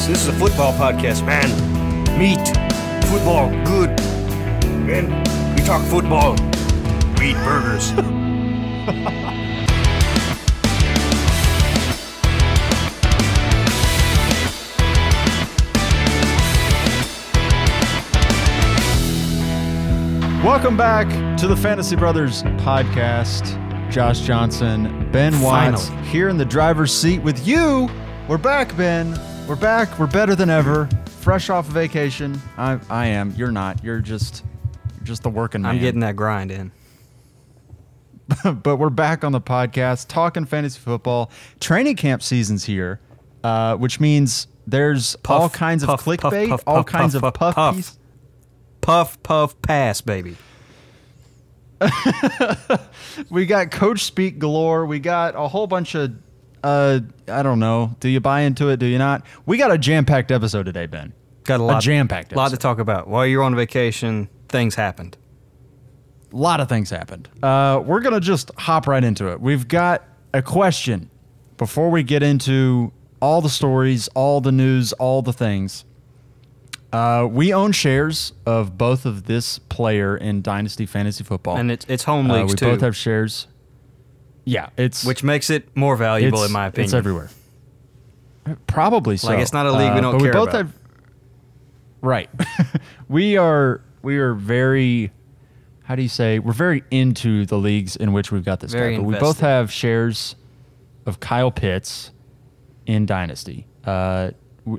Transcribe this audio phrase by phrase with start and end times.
[0.00, 0.08] is.
[0.08, 1.48] This is a football podcast, man.
[2.18, 2.38] Meat,
[3.08, 3.90] football, good.
[4.86, 5.10] Man,
[5.54, 6.32] we talk football.
[7.18, 7.92] We eat burgers.
[20.42, 23.58] Welcome back to the Fantasy Brothers podcast.
[23.90, 26.08] Josh Johnson, Ben Watts Finally.
[26.08, 27.90] here in the driver's seat with you.
[28.28, 29.18] We're back, Ben.
[29.50, 29.98] We're back.
[29.98, 30.88] We're better than ever.
[31.22, 32.40] Fresh off vacation.
[32.56, 33.32] I, I am.
[33.32, 33.82] You're not.
[33.82, 34.44] You're just
[34.94, 35.74] you're just the working man.
[35.74, 36.70] I'm getting that grind in.
[38.62, 41.32] but we're back on the podcast talking fantasy football.
[41.58, 43.00] Training camp season's here,
[43.42, 47.24] uh, which means there's all kinds puff, of puff, clickbait, puff, all puff, kinds puff,
[47.24, 47.98] of puff, puff, puff.
[48.82, 50.36] Puff, puff, pass, baby.
[53.30, 54.86] we got coach speak galore.
[54.86, 56.12] We got a whole bunch of
[56.62, 57.96] uh I don't know.
[58.00, 58.78] Do you buy into it?
[58.78, 59.24] Do you not?
[59.46, 61.12] We got a jam-packed episode today, Ben.
[61.44, 63.08] Got a lot, jam-packed A lot to talk about.
[63.08, 65.16] While you're on vacation, things happened.
[66.32, 67.28] A lot of things happened.
[67.42, 69.40] Uh we're going to just hop right into it.
[69.40, 71.10] We've got a question
[71.56, 75.84] before we get into all the stories, all the news, all the things.
[76.92, 81.56] Uh, we own shares of both of this player in Dynasty Fantasy Football.
[81.56, 83.46] And it's it's home Uh, leagues we too, both have shares.
[84.50, 86.86] Yeah, it's which makes it more valuable in my opinion.
[86.86, 87.30] It's everywhere.
[88.66, 89.28] Probably so.
[89.28, 90.66] Like, it's not a league we Uh, don't but care we both about.
[90.66, 90.74] have.
[92.00, 92.28] Right,
[93.08, 95.12] we are we are very.
[95.84, 96.40] How do you say?
[96.40, 99.02] We're very into the leagues in which we've got this Very guy.
[99.02, 100.34] But we both have shares
[101.06, 102.10] of Kyle Pitts
[102.86, 103.68] in Dynasty.
[103.84, 104.32] Uh,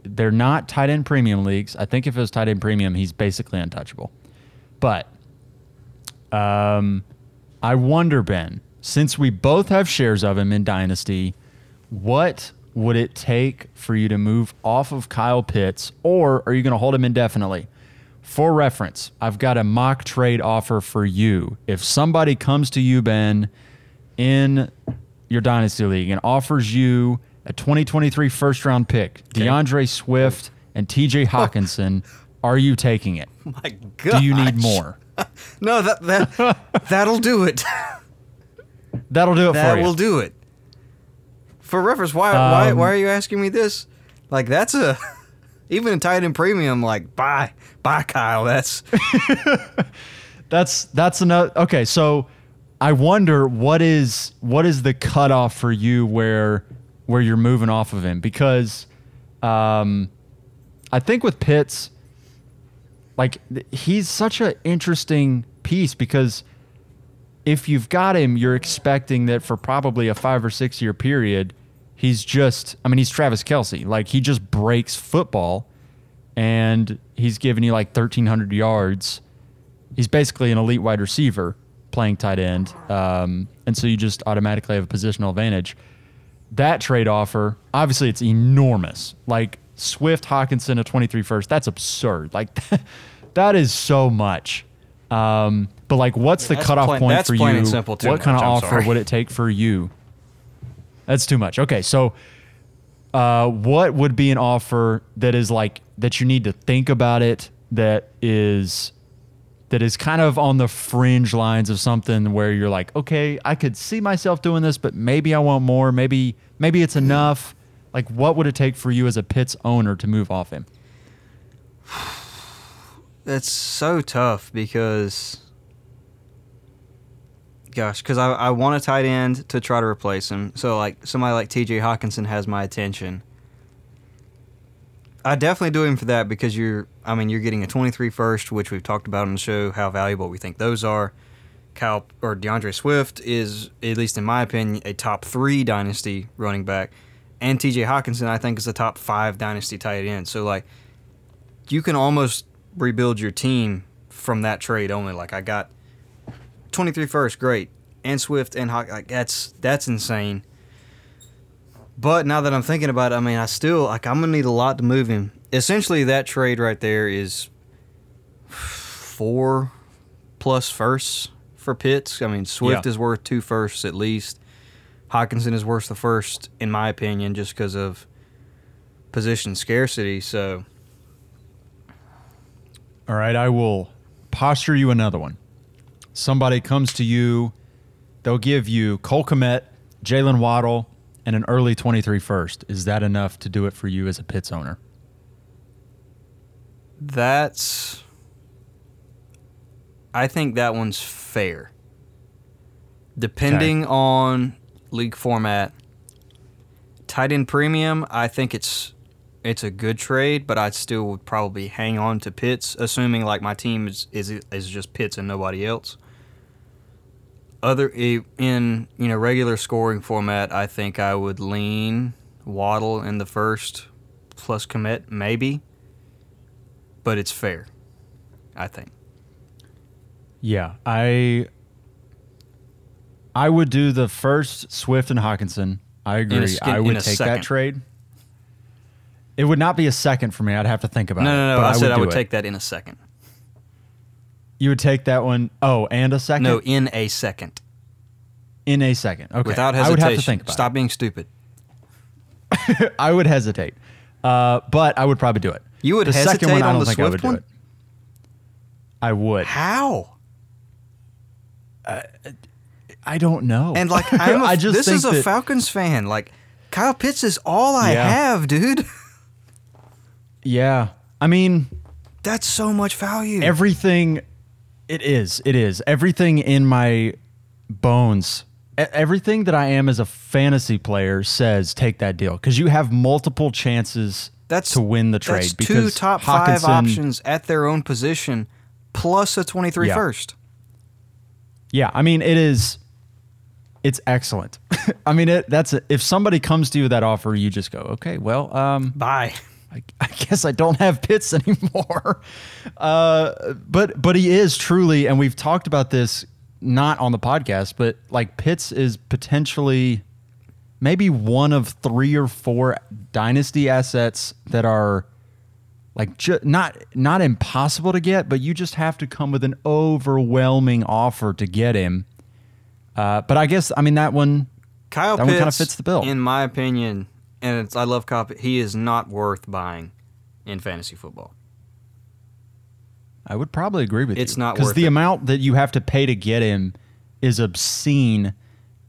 [0.03, 1.77] they're not tight end premium leagues.
[1.77, 4.11] I think if it was tight end premium, he's basically untouchable.
[4.81, 5.07] But
[6.33, 7.03] um,
[7.63, 11.33] I wonder, Ben, since we both have shares of him in Dynasty,
[11.89, 16.63] what would it take for you to move off of Kyle Pitts, or are you
[16.63, 17.67] going to hold him indefinitely?
[18.21, 21.57] For reference, I've got a mock trade offer for you.
[21.67, 23.49] If somebody comes to you, Ben,
[24.17, 24.71] in
[25.27, 31.27] your Dynasty League and offers you a 2023 first round pick, D'Andre Swift and TJ
[31.27, 32.05] Hockenson,
[32.43, 33.27] are you taking it?
[33.43, 34.19] My God.
[34.19, 34.97] Do you need more?
[35.59, 37.63] No, that that that'll do it.
[39.09, 39.83] That'll do it that for you.
[39.83, 40.33] will do it.
[41.59, 43.87] For reference, why why Um, why are you asking me this?
[44.29, 44.97] Like that's a
[45.69, 46.81] even a tight end premium.
[46.81, 47.53] Like bye
[47.83, 48.43] bye Kyle.
[48.43, 48.83] That's
[50.51, 51.51] That's that's another.
[51.55, 52.27] Okay, so
[52.81, 56.65] I wonder what is what is the cutoff for you where
[57.05, 58.85] where you're moving off of him because
[59.41, 60.11] um,
[60.91, 61.89] I think with Pitts,
[63.15, 63.37] like
[63.71, 66.43] he's such an interesting piece because
[67.45, 71.53] if you've got him, you're expecting that for probably a five or six year period,
[71.95, 72.75] he's just.
[72.85, 73.85] I mean, he's Travis Kelce.
[73.85, 75.67] Like he just breaks football,
[76.35, 79.21] and he's giving you like 1,300 yards
[79.95, 81.55] he's basically an elite wide receiver
[81.91, 85.75] playing tight end, um, and so you just automatically have a positional advantage.
[86.53, 89.15] That trade offer, obviously, it's enormous.
[89.27, 92.33] Like Swift, Hockenson, a 23 first, that's absurd.
[92.33, 92.49] Like
[93.33, 94.65] that is so much.
[95.09, 97.45] Um, but like, what's the That's cutoff plain- point for you?
[97.47, 98.87] and simple too what kind of I'm offer sorry.
[98.87, 99.89] would it take for you?
[101.05, 101.59] That's too much.
[101.59, 102.13] Okay, so
[103.13, 107.21] uh, what would be an offer that is like that you need to think about
[107.21, 108.93] it that is
[109.67, 113.55] that is kind of on the fringe lines of something where you're like, okay, I
[113.55, 115.91] could see myself doing this, but maybe I want more.
[115.91, 117.53] Maybe maybe it's enough.
[117.93, 120.65] Like, what would it take for you as a Pitts owner to move off him?
[123.25, 125.39] that's so tough because
[127.73, 131.05] gosh because I, I want a tight end to try to replace him so like
[131.05, 133.23] somebody like tj hockenson has my attention
[135.23, 138.51] i definitely do him for that because you're i mean you're getting a 23 first
[138.51, 141.13] which we've talked about on the show how valuable we think those are
[141.73, 146.65] Cal or D'Andre Swift is, at least in my opinion, a top three dynasty running
[146.65, 146.91] back,
[147.39, 150.27] and TJ Hockenson I think is a top five dynasty tight end.
[150.27, 150.65] So like,
[151.69, 152.45] you can almost
[152.75, 155.13] rebuild your team from that trade only.
[155.13, 155.69] Like I got
[156.71, 157.69] 23 first, great,
[158.03, 158.89] and Swift and Hawk.
[158.89, 160.43] Like that's that's insane.
[161.97, 164.45] But now that I'm thinking about it, I mean, I still like I'm gonna need
[164.45, 165.31] a lot to move him.
[165.53, 167.49] Essentially, that trade right there is
[168.47, 169.71] four
[170.39, 172.21] plus firsts for Pitts.
[172.21, 172.89] I mean, Swift Yeah.
[172.89, 174.39] is worth two firsts at least.
[175.11, 178.07] Hockenson is worth the first, in my opinion, just because of
[179.11, 180.21] position scarcity.
[180.21, 180.63] So
[183.09, 183.89] All right, I will
[184.31, 185.37] posture you another one.
[186.13, 187.53] Somebody comes to you,
[188.23, 189.63] they'll give you Cole Kmet,
[190.03, 190.89] Jaylen Waddle,
[191.25, 192.65] and an early 23 first.
[192.67, 194.77] Is that enough to do it for you as a Pitts owner?
[196.99, 198.03] That's.
[200.13, 201.71] I think that one's fair.
[203.17, 204.55] Depending on
[204.91, 205.73] league format,
[207.07, 208.93] tight end premium, I think it's
[209.43, 213.41] it's a good trade, but I still would probably hang on to Pitts, assuming like
[213.41, 215.97] my team is is, is just Pitts and nobody else.
[217.63, 222.13] Other in you know regular scoring format, I think I would lean
[222.43, 223.87] Waddle in the first
[224.35, 225.61] plus Kmet maybe,
[227.03, 227.67] but it's fair.
[228.55, 228.91] I think.
[230.41, 231.47] Yeah, I
[233.35, 235.79] I would do the first Swift and Hockenson.
[236.05, 236.57] I agree.
[236.63, 237.33] I would take second.
[237.35, 237.81] that trade.
[239.37, 240.53] It would not be a second for me.
[240.55, 241.35] I'd have to think about No, it.
[241.35, 241.61] no, no.
[241.61, 242.11] but I, said would I would it.
[242.11, 242.97] take that in a second.
[244.61, 245.49] You would take that one.
[245.63, 246.43] Oh, and a second.
[246.43, 247.59] No, in a second,
[248.67, 249.29] in a second.
[249.31, 249.91] Okay, without I hesitation.
[249.91, 251.25] would have to think about Stop being stupid.
[252.99, 253.73] I would hesitate,
[254.23, 255.63] uh, but I would probably do it.
[255.81, 257.43] You would the second hesitate one, I don't the think I would Swift do it.
[259.01, 259.45] I would.
[259.47, 260.09] How?
[263.03, 263.73] I don't know.
[263.75, 266.05] And like, I'm a, I just this is a that- Falcons fan.
[266.05, 266.31] Like,
[266.69, 268.07] Kyle Pitts is all I Yeah.
[268.09, 268.85] have, dude.
[270.43, 271.67] Yeah, I mean,
[272.23, 273.41] That's so much value.
[273.43, 274.21] everything.
[274.91, 275.41] It is.
[275.45, 277.13] It is everything in my
[277.69, 278.43] bones.
[278.77, 282.91] Everything that I am as a fantasy player says take that deal because you have
[282.91, 285.43] multiple chances that's to win the trade.
[285.43, 288.47] That's two top five options at their own position,
[288.91, 289.95] plus a 23 Yeah.
[289.95, 290.35] first.
[291.71, 292.77] Yeah, I mean it is.
[293.85, 294.59] It's excellent.
[295.05, 295.49] I mean it.
[295.49, 295.85] That's it.
[295.87, 299.35] If somebody comes to you with that offer, you just go, okay, well, um, Bye.
[299.71, 302.21] I, I guess I don't have Pitts anymore.
[302.77, 306.25] Uh, but but he is truly, and we've talked about this
[306.59, 310.03] not on the podcast, but like Pitts is potentially
[310.79, 312.77] maybe one of three or four
[313.11, 315.05] dynasty assets that are
[315.95, 319.55] like ju- not not impossible to get, but you just have to come with an
[319.65, 322.05] overwhelming offer to get him.
[322.95, 324.47] Uh, but I guess I mean that one.
[324.89, 326.01] Kyle That one kinda fits the bill.
[326.03, 327.07] in my opinion,
[327.41, 329.91] and it's, I love Pitts, he is not worth buying
[330.45, 331.33] in fantasy football.
[333.25, 334.23] I would probably agree with you.
[334.23, 334.87] It's not because the it.
[334.87, 336.73] amount that you have to pay to get him
[337.21, 338.33] is obscene,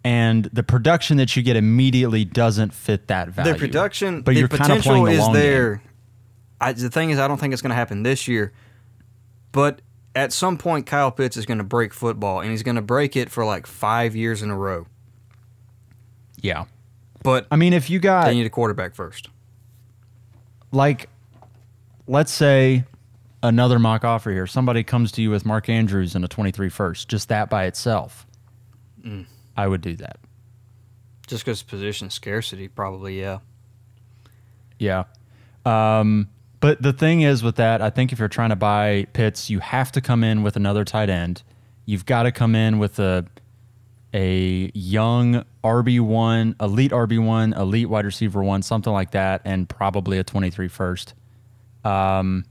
[0.04, 3.52] and the production that you get immediately doesn't fit that value.
[3.52, 5.76] The production, but the you're kind of potential playing the is long there.
[5.76, 5.88] game.
[6.60, 8.52] I, the thing is, I don't think it's going to happen this year,
[9.52, 9.82] but
[10.14, 13.16] at some point, Kyle Pitts is going to break football, and he's going to break
[13.16, 14.86] it for like five years in a row.
[16.40, 16.64] Yeah,
[17.22, 19.28] But I mean, if you got they need a quarterback first.
[20.70, 21.08] like,
[22.06, 22.84] let's say
[23.42, 24.46] another mock offer here.
[24.46, 27.08] Somebody comes to you with Mark Andrews and a 23 first.
[27.08, 28.26] Just that by itself,
[29.04, 29.26] Mm.
[29.56, 30.18] I would do that.
[31.26, 33.38] Just because position scarcity, probably, yeah.
[34.78, 35.04] Yeah.
[35.64, 36.28] Um,
[36.60, 39.58] but the thing is with that, I think if you're trying to buy Pitts, you
[39.58, 41.42] have to come in with another tight end.
[41.84, 43.26] You've got to come in with a
[44.14, 49.68] a young RB one, elite RB one, elite wide receiver one, something like that, and
[49.68, 51.14] probably a 23 first.
[51.84, 52.44] Um,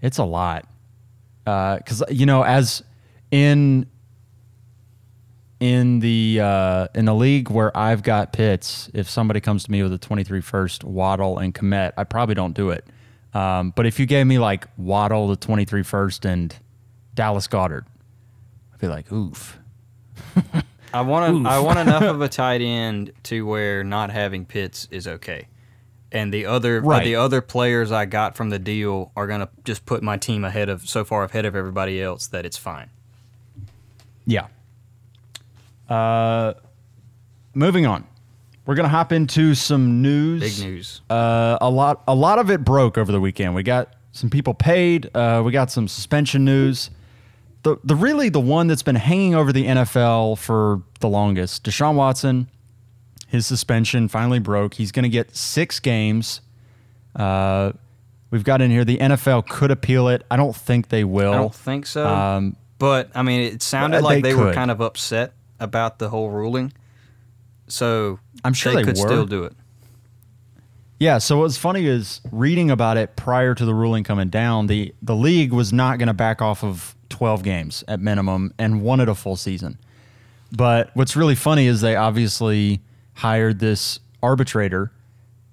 [0.00, 0.68] it's a lot
[1.44, 2.82] because you know as
[3.30, 3.86] in
[5.60, 9.82] in the uh, in the league where I've got Pitts, if somebody comes to me
[9.82, 12.84] with a 23 first Waddle and Kmet, I probably don't do it.
[13.32, 16.54] Um, but if you gave me like Waddle, the 23 first, and
[17.14, 17.84] Dallas Goedert,
[18.74, 19.58] I'd be like, oof.
[20.94, 21.46] I want Oof.
[21.46, 25.48] I want enough of a tight end to where not having Pitts is okay,
[26.10, 27.02] and the other Right.
[27.04, 30.68] the other players I got from the deal are gonna just put my team ahead
[30.68, 32.90] of so far ahead of everybody else that it's fine.
[34.26, 34.48] Yeah.
[35.88, 36.54] Uh,
[37.54, 38.06] moving on,
[38.66, 40.40] we're gonna hop into some news.
[40.58, 41.00] Big news.
[41.10, 43.54] Uh, a lot, a lot of it broke over the weekend.
[43.54, 45.10] We got some people paid.
[45.14, 46.90] Uh, we got some suspension news.
[47.62, 51.94] The the really the one that's been hanging over the NFL for the longest, Deshaun
[51.94, 52.48] Watson.
[53.28, 54.74] His suspension finally broke.
[54.74, 56.42] He's going to get six games.
[57.16, 57.72] Uh,
[58.30, 60.22] we've got in here the NFL could appeal it.
[60.30, 61.32] I don't think they will.
[61.32, 62.06] I don't think so.
[62.06, 65.98] Um, but I mean, it sounded but like they they, were kind of upset about
[65.98, 66.72] the whole ruling.
[67.68, 69.06] So I'm sure they could were.
[69.06, 69.54] still do it.
[70.98, 74.94] Yeah, so what's funny is reading about it prior to the ruling coming down, the
[75.00, 79.08] the league was not going to back off of 12 games at minimum and wanted
[79.08, 79.78] a full season.
[80.50, 82.80] But what's really funny is they obviously
[83.14, 84.90] hired this arbitrator,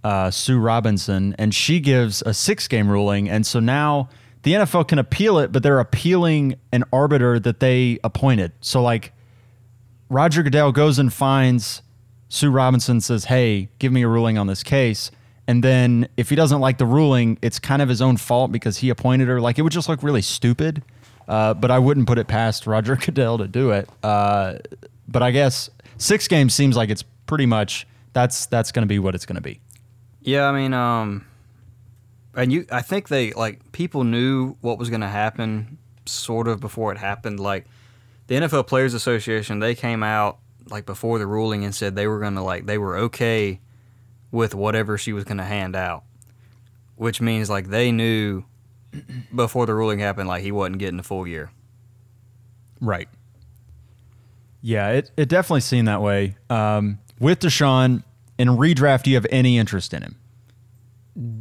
[0.04, 3.30] uh, Sue Robinson, and she gives a six game ruling.
[3.30, 4.10] And so now
[4.42, 8.52] the NFL can appeal it, but they're appealing an arbiter that they appointed.
[8.62, 9.14] So, like,
[10.10, 11.84] Roger Goodell goes and finds
[12.30, 15.12] Sue Robinson, says, Hey, give me a ruling on this case.
[15.48, 18.78] And then if he doesn't like the ruling, it's kind of his own fault because
[18.78, 19.40] he appointed her.
[19.40, 20.82] Like it would just look really stupid.
[21.29, 23.88] Uh, but I wouldn't put it past Roger Goodell to do it.
[24.03, 24.55] Uh,
[25.07, 28.98] but I guess six games seems like it's pretty much that's that's going to be
[28.98, 29.62] what it's going to be.
[30.21, 31.25] Yeah, I mean, um,
[32.36, 36.59] and you, I think they like people knew what was going to happen sort of
[36.59, 37.39] before it happened.
[37.39, 37.67] Like
[38.25, 42.19] the NFL Players Association, they came out like before the ruling and said they were
[42.19, 43.59] going to like they were okay
[44.31, 46.03] with whatever she was going to hand out,
[46.95, 48.43] which means like they knew
[49.34, 51.51] before the ruling happened like he wasn't getting a full year.
[52.81, 53.10] Right.
[54.62, 56.36] Yeah, it, it definitely seemed that way.
[56.50, 58.03] Um, with Deshaun,
[58.38, 60.17] in redraft, do you have any interest in him?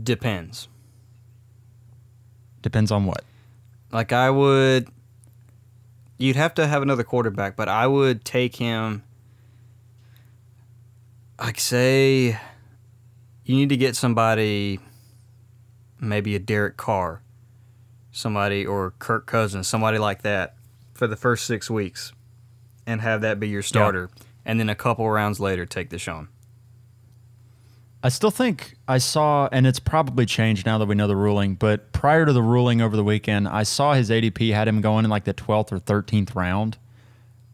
[0.02, 0.69] Depends.
[2.62, 3.25] Depends on what.
[3.93, 4.88] Like I would
[6.19, 9.02] you'd have to have another quarterback, but I would take him
[11.40, 12.38] like say
[13.45, 14.81] you need to get somebody
[16.00, 17.23] maybe a Derek Carr,
[18.12, 20.55] somebody or Kirk Cousins, somebody like that
[20.95, 22.12] for the first 6 weeks
[22.87, 24.11] and have that be your starter
[24.45, 26.29] and then a couple rounds later take Deshaun.
[28.03, 31.57] I still think I saw, and it's probably changed now that we know the ruling,
[31.57, 35.05] but prior to the ruling over the weekend, I saw his ADP had him going
[35.05, 36.79] in like the 12th or 13th round.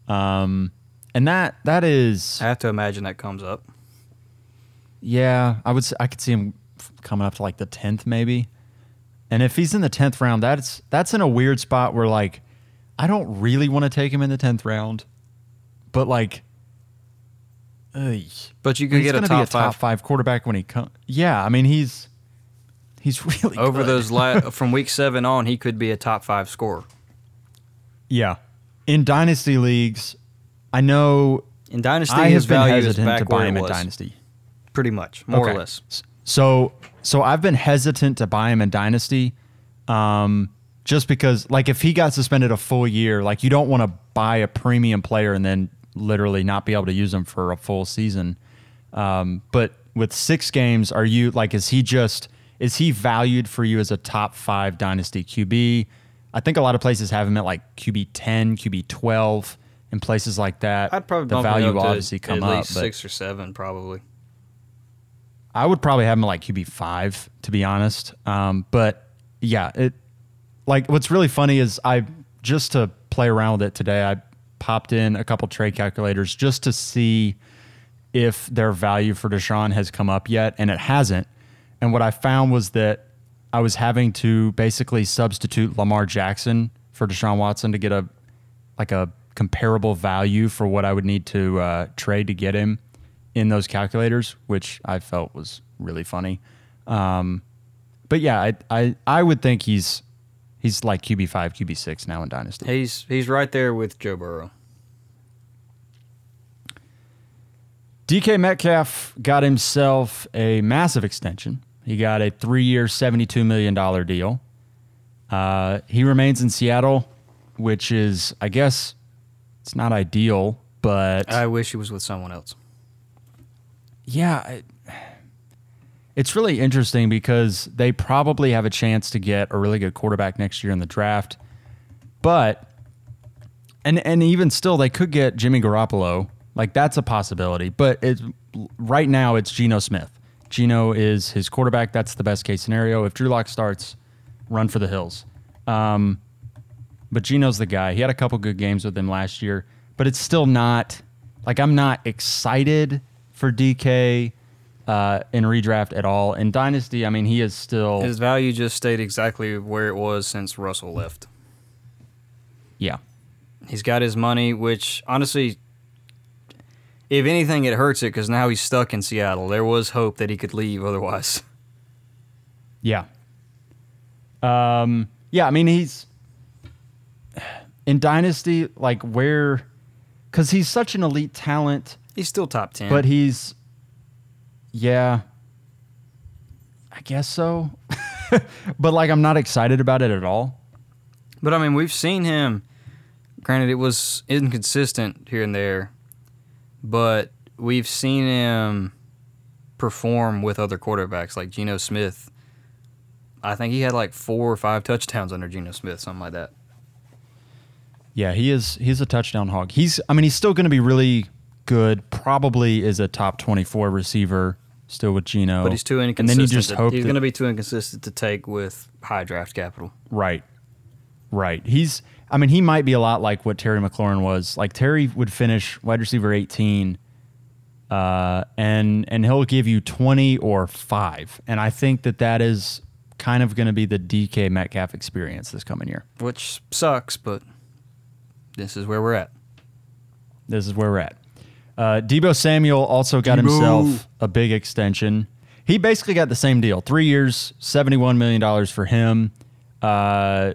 [0.07, 0.71] Um,
[1.15, 3.63] and that that is, I have to imagine that comes up.
[5.01, 6.53] yeah, I would I could see him
[7.01, 8.47] coming up to like the 10th maybe.
[9.31, 12.41] And if he's in the 10th round, that's that's in a weird spot where like
[12.99, 15.05] I don't really want to take him in the 10th round,
[15.91, 16.43] but like
[17.93, 18.21] ugh.
[18.63, 20.55] But you can he's get a gonna top, be a top five, five quarterback when
[20.55, 20.89] he comes.
[21.07, 22.07] Yeah, I mean he's
[23.01, 23.87] he's really over good.
[23.87, 26.83] those la- from week 7 on, he could be a top 5 scorer.
[28.09, 28.35] Yeah,
[28.85, 30.15] in dynasty leagues,
[30.71, 33.57] I know In Dynasty, I his have been value is hesitant back to buy him
[33.57, 34.13] it in dynasty.
[34.73, 35.51] pretty much, more Okay.
[35.55, 35.81] or less.
[36.23, 36.71] So
[37.05, 39.33] so I've been hesitant to buy him in dynasty,
[39.87, 40.49] um,
[40.83, 43.91] just because like if he got suspended a full year, like you don't want to
[44.13, 47.57] buy a premium player and then literally not be able to use him for a
[47.57, 48.37] full season.
[48.93, 52.27] Um, but with six games, are you like is he just
[52.59, 55.87] is he valued for you as a top five dynasty QB?
[56.33, 59.57] I think a lot of places have him at like QB ten, QB twelve,
[59.91, 60.93] and places like that.
[60.93, 64.01] I'd probably the value will obviously come at up, least but six or seven, probably.
[65.55, 68.13] I would probably have him like QB five, to be honest.
[68.25, 69.09] Um, but
[69.41, 69.93] yeah, it
[70.67, 72.05] like what's really funny is I
[72.41, 74.21] just to play around with it today, I
[74.59, 77.35] popped in a couple trade calculators just to see
[78.13, 81.27] if their value for Deshaun has come up yet, and it hasn't.
[81.79, 83.07] And what I found was that
[83.53, 88.05] I was having to basically substitute Lamar Jackson for Deshaun Watson to get a
[88.77, 92.79] like a comparable value for what I would need to uh, trade to get him
[93.35, 96.39] in those calculators, which I felt was really funny.
[96.87, 97.43] Um,
[98.09, 100.01] but yeah, I, I I would think he's
[100.59, 102.65] he's like QB five, QB six now in Dynasty.
[102.65, 104.51] He's he's right there with Joe Burrow.
[108.07, 111.63] DK Metcalf got himself a massive extension.
[111.83, 114.39] He got a three-year, seventy-two million dollar deal.
[115.29, 117.09] Uh, he remains in Seattle,
[117.57, 118.93] which is, I guess,
[119.61, 122.53] it's not ideal, but I wish he was with someone else.
[124.05, 124.65] Yeah, it,
[126.15, 130.39] it's really interesting because they probably have a chance to get a really good quarterback
[130.39, 131.37] next year in the draft.
[132.21, 132.69] But
[133.83, 136.29] and and even still, they could get Jimmy Garoppolo.
[136.55, 137.69] Like that's a possibility.
[137.69, 138.21] But it's
[138.77, 140.11] right now it's Geno Smith.
[140.49, 141.91] Geno is his quarterback.
[141.91, 143.03] That's the best case scenario.
[143.03, 143.97] If Drew Lock starts,
[144.49, 145.25] run for the hills.
[145.67, 146.21] Um,
[147.11, 147.93] but Geno's the guy.
[147.93, 149.65] He had a couple good games with him last year,
[149.97, 151.01] but it's still not
[151.45, 153.01] like I'm not excited
[153.35, 154.31] for DK
[154.87, 156.33] uh, in redraft at all.
[156.33, 160.25] In Dynasty, I mean, he is still His value just stayed exactly where it was
[160.25, 161.27] since Russell left.
[162.79, 162.97] yeah.
[163.67, 165.57] He's got his money, which honestly,
[167.09, 169.47] if anything, it hurts it because now he's stuck in Seattle.
[169.47, 171.43] There was hope that he could leave otherwise.
[172.81, 173.05] Yeah.
[174.43, 176.05] Um, yeah, I mean, he's
[177.87, 179.65] in Dynasty, like where,
[180.29, 182.89] because he's such an elite talent, He's still top 10.
[182.89, 183.55] but he's,
[184.71, 185.21] yeah,
[186.91, 187.71] I guess so.
[188.79, 190.59] but like, I'm not excited about it at all.
[191.43, 192.63] But I mean, we've seen him.
[193.41, 195.91] Granted, it was inconsistent here and there,
[196.83, 198.93] but we've seen him
[199.77, 202.31] perform with other quarterbacks like Geno Smith.
[203.43, 206.53] I think he had like four or five touchdowns under Geno Smith, something like that.
[208.15, 208.75] Yeah, he is.
[208.75, 209.71] He's a touchdown hog.
[209.71, 209.99] He's.
[210.09, 211.25] I mean, he's still going to be really
[211.65, 212.09] good.
[212.09, 214.57] Probably is a top twenty-four receiver
[214.87, 215.63] still with Geno.
[215.63, 216.37] But he's too And inconsistent.
[216.37, 219.53] then you just hope he's going to be too inconsistent to take with high draft
[219.55, 219.91] capital.
[220.11, 220.43] Right.
[221.31, 221.65] Right.
[221.65, 224.57] He's I mean, he might be a lot like what Terry McLaurin was.
[224.57, 226.97] Like Terry would finish wide receiver 18
[227.89, 231.41] uh, and and he'll give you 20 or 5.
[231.47, 232.81] And I think that that is
[233.17, 236.03] kind of going to be the DK Metcalf experience this coming year.
[236.19, 237.41] which sucks, but
[238.57, 239.31] this is where we're at.
[240.47, 241.15] This is where we're at.
[241.77, 243.41] Uh, Deebo Samuel also got Deebo.
[243.41, 245.27] himself a big extension.
[245.65, 246.81] He basically got the same deal.
[246.81, 249.31] Three years, $71 million for him.
[249.81, 250.53] Uh,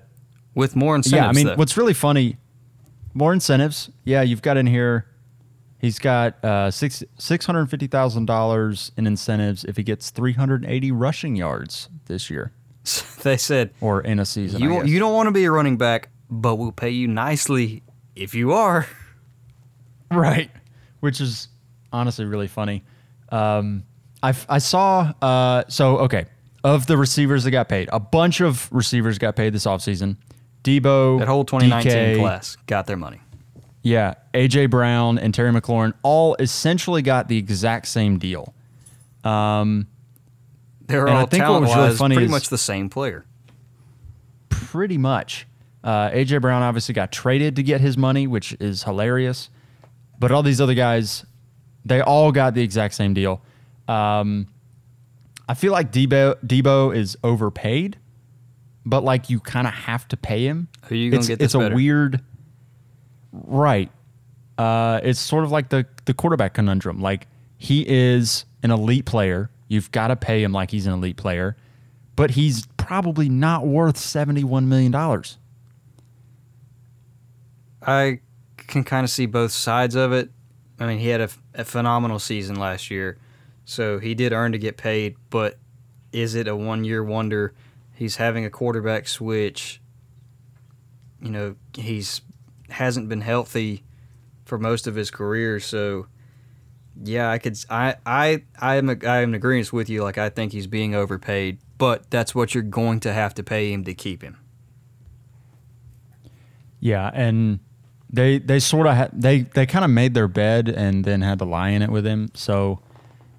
[0.54, 1.22] With more incentives.
[1.22, 1.56] yeah, I mean, though.
[1.56, 2.36] what's really funny,
[3.12, 3.90] more incentives.
[4.04, 5.06] Yeah, you've got in here.
[5.78, 10.34] He's got uh, six six hundred fifty thousand dollars in incentives if he gets three
[10.34, 12.52] hundred eighty rushing yards this year
[13.22, 14.62] they said or in a season.
[14.62, 14.88] I you guess.
[14.90, 17.82] you don't want to be a running back, but we'll pay you nicely
[18.14, 18.86] if you are.
[20.10, 20.50] right,
[21.00, 21.48] which is
[21.92, 22.82] honestly really funny.
[23.30, 23.84] Um,
[24.22, 26.26] I I saw uh, so okay
[26.62, 30.16] of the receivers that got paid, a bunch of receivers got paid this offseason.
[30.62, 33.20] Deebo, That whole 2019 DK, class got their money.
[33.82, 38.54] Yeah, AJ Brown and Terry McLaurin all essentially got the exact same deal.
[40.86, 43.24] They're And I all think what was really funny pretty much the same player.
[44.48, 45.46] Pretty much.
[45.82, 49.48] Uh, AJ Brown obviously got traded to get his money, which is hilarious.
[50.20, 51.24] But all these other guys,
[51.84, 53.42] they all got the exact same deal.
[53.88, 54.46] Um,
[55.48, 57.98] I feel like Deebo Deebo is overpaid,
[58.86, 60.68] but like you kind of have to pay him.
[60.84, 62.22] Who you gonna it's, get this It's a weird,
[63.32, 63.90] right?
[64.56, 67.00] Uh, it's sort of like the the quarterback conundrum.
[67.00, 69.50] Like he is an elite player.
[69.68, 71.56] You've got to pay him like he's an elite player,
[72.14, 75.38] but he's probably not worth seventy one million dollars.
[77.82, 78.20] I
[78.70, 80.30] can kind of see both sides of it.
[80.78, 83.18] I mean, he had a, a phenomenal season last year,
[83.64, 85.16] so he did earn to get paid.
[85.28, 85.58] But
[86.12, 87.54] is it a one year wonder?
[87.94, 89.80] He's having a quarterback switch.
[91.20, 92.22] You know, he's
[92.70, 93.84] hasn't been healthy
[94.46, 96.06] for most of his career, so
[97.02, 97.58] yeah, I could.
[97.68, 100.02] I I I am I am in agreement with you.
[100.02, 103.72] Like I think he's being overpaid, but that's what you're going to have to pay
[103.72, 104.38] him to keep him.
[106.80, 107.60] Yeah, and
[108.12, 111.38] they they sort of ha- they they kind of made their bed and then had
[111.38, 112.30] to lie in it with him.
[112.34, 112.80] So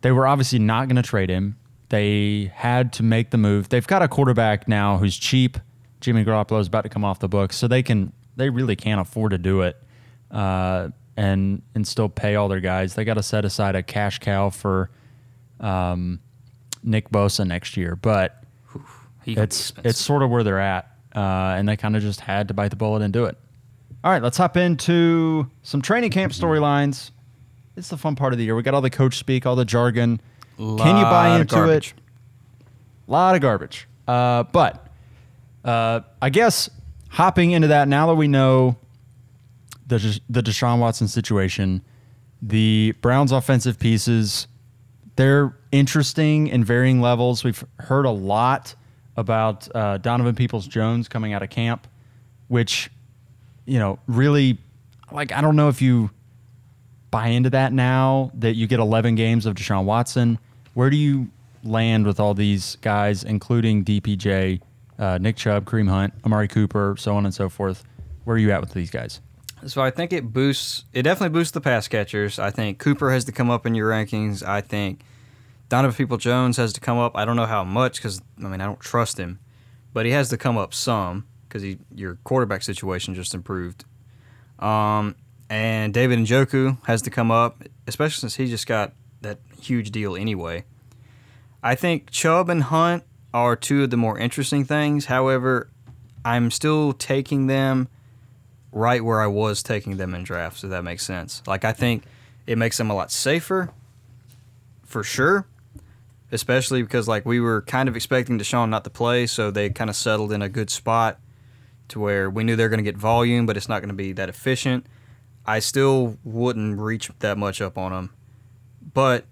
[0.01, 1.57] they were obviously not going to trade him.
[1.89, 3.69] They had to make the move.
[3.69, 5.57] They've got a quarterback now who's cheap.
[5.99, 9.01] Jimmy Garoppolo is about to come off the books, so they can they really can't
[9.01, 9.77] afford to do it,
[10.31, 12.95] uh, and and still pay all their guys.
[12.95, 14.89] They got to set aside a cash cow for
[15.60, 16.21] um,
[16.81, 18.41] Nick Bosa next year, but
[19.25, 22.53] it's it's sort of where they're at, uh, and they kind of just had to
[22.53, 23.38] bite the bullet and do it.
[24.04, 27.12] All right, let's hop into some training camp storylines.
[27.76, 28.56] It's the fun part of the year.
[28.56, 30.20] We got all the coach speak, all the jargon.
[30.58, 31.94] Can you buy Lot of into it?
[33.08, 33.88] A lot of garbage.
[34.08, 34.88] Uh, but
[35.64, 36.70] uh, I guess
[37.10, 38.76] hopping into that now that we know
[39.86, 41.84] the the Deshaun Watson situation,
[42.42, 44.48] the Browns' offensive pieces,
[45.16, 47.44] they're interesting in varying levels.
[47.44, 48.74] We've heard a lot
[49.16, 51.88] about uh, Donovan Peoples Jones coming out of camp,
[52.48, 52.90] which
[53.71, 54.57] you know really
[55.13, 56.10] like I don't know if you
[57.10, 60.39] buy into that now that you get 11 games of Deshaun Watson.
[60.73, 61.29] Where do you
[61.63, 64.62] land with all these guys, including DPJ,
[64.99, 67.86] uh, Nick Chubb, Kareem Hunt, Amari Cooper, so on and so forth?
[68.25, 69.21] Where are you at with these guys?
[69.65, 70.84] So I think it boosts.
[70.91, 72.39] It definitely boosts the pass catchers.
[72.39, 74.45] I think Cooper has to come up in your rankings.
[74.45, 75.01] I think
[75.69, 77.15] Donovan People Jones has to come up.
[77.15, 79.39] I don't know how much because I mean I don't trust him,
[79.93, 83.84] but he has to come up some because your quarterback situation just improved.
[84.60, 85.16] Um,
[85.50, 90.16] and David Njoku has to come up, especially since he just got that huge deal
[90.16, 90.64] anyway.
[91.62, 95.06] I think Chubb and Hunt are two of the more interesting things.
[95.06, 95.70] However,
[96.24, 97.90] I'm still taking them
[98.72, 101.44] right where I was taking them in drafts, if that makes sense.
[101.46, 102.04] Like I think
[102.48, 103.70] it makes them a lot safer,
[104.86, 105.46] for sure.
[106.32, 109.90] Especially because like we were kind of expecting Deshaun not to play, so they kind
[109.90, 111.20] of settled in a good spot
[111.91, 114.12] to where we knew they're going to get volume, but it's not going to be
[114.13, 114.86] that efficient.
[115.45, 118.13] I still wouldn't reach that much up on them,
[118.93, 119.25] but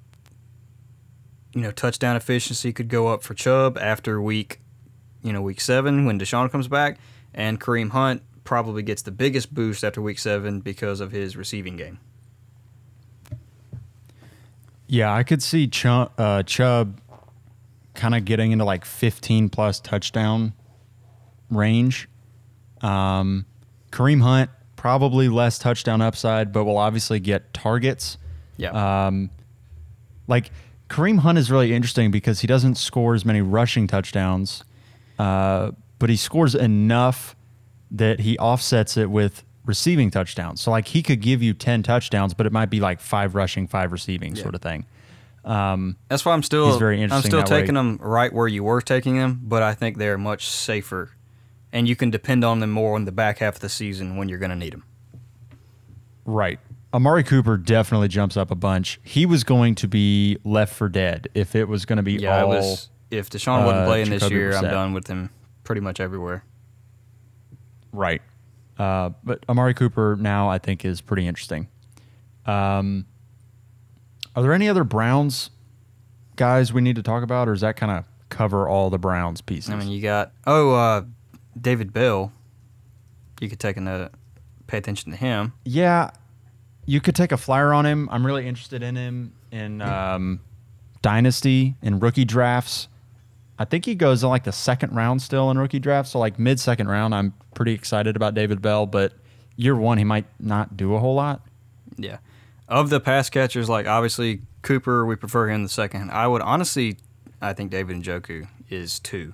[1.54, 4.60] you know, touchdown efficiency could go up for Chubb after week,
[5.24, 7.00] you know, week seven when Deshaun comes back,
[7.34, 11.76] and Kareem Hunt probably gets the biggest boost after week seven because of his receiving
[11.76, 12.00] game.
[14.88, 17.00] Yeah, I could see Chubb, uh, Chubb
[17.94, 20.54] kind of getting into like 15 plus touchdown
[21.52, 22.10] range.
[22.82, 23.46] Um,
[23.92, 28.18] Kareem Hunt probably less touchdown upside, but will obviously get targets.
[28.58, 29.08] Yeah.
[29.08, 29.30] Um,
[30.28, 30.52] like
[30.90, 34.64] Kareem Hunt is really interesting because he doesn't score as many rushing touchdowns,
[35.18, 37.36] uh, but he scores enough
[37.92, 40.62] that he offsets it with receiving touchdowns.
[40.62, 43.68] So like he could give you ten touchdowns, but it might be like five rushing,
[43.68, 44.44] five receiving Yeah.
[44.44, 44.86] sort of thing.
[45.46, 47.60] Um, That's why I'm still very I'm still that way.
[47.62, 51.12] taking them right where you were taking them, but I think they're much safer,
[51.72, 54.30] and you can depend on them more in the back half of the season when
[54.30, 54.84] you're going to need them.
[56.26, 56.60] Right.
[56.94, 59.00] Amari Cooper definitely jumps up a bunch.
[59.04, 62.44] He was going to be left for dead if it was going to be Yeah,
[62.44, 62.90] all was.
[63.12, 65.30] If Deshaun wasn't uh, playing this year, I'm done with him
[65.64, 66.44] pretty much everywhere.
[67.92, 68.22] Right.
[68.78, 71.68] Uh, but Amari Cooper now I think is pretty interesting.
[72.46, 73.06] Um,
[74.36, 75.50] are there any other Browns
[76.36, 79.42] guys we need to talk about, or does that kind of cover all the Browns
[79.42, 79.72] pieces?
[79.72, 81.04] I mean, you got oh uh,
[81.62, 82.32] David Bell.
[83.40, 84.12] You could take a
[84.68, 85.54] pay attention to him.
[85.66, 86.12] yeah,
[86.86, 88.10] you could take a flyer on him.
[88.12, 90.40] I'm really interested in him in um,
[91.02, 92.88] dynasty and rookie drafts.
[93.58, 96.40] I think he goes in like the second round still in rookie drafts, so like
[96.40, 97.14] mid second round.
[97.14, 99.14] I'm pretty excited about David Bell, but
[99.56, 101.42] year one he might not do a whole lot.
[101.98, 102.18] Yeah.
[102.68, 106.12] Of the pass catchers, like obviously Cooper, we prefer him in the second.
[106.12, 106.98] I would honestly,
[107.42, 109.34] I think David Njoku is two.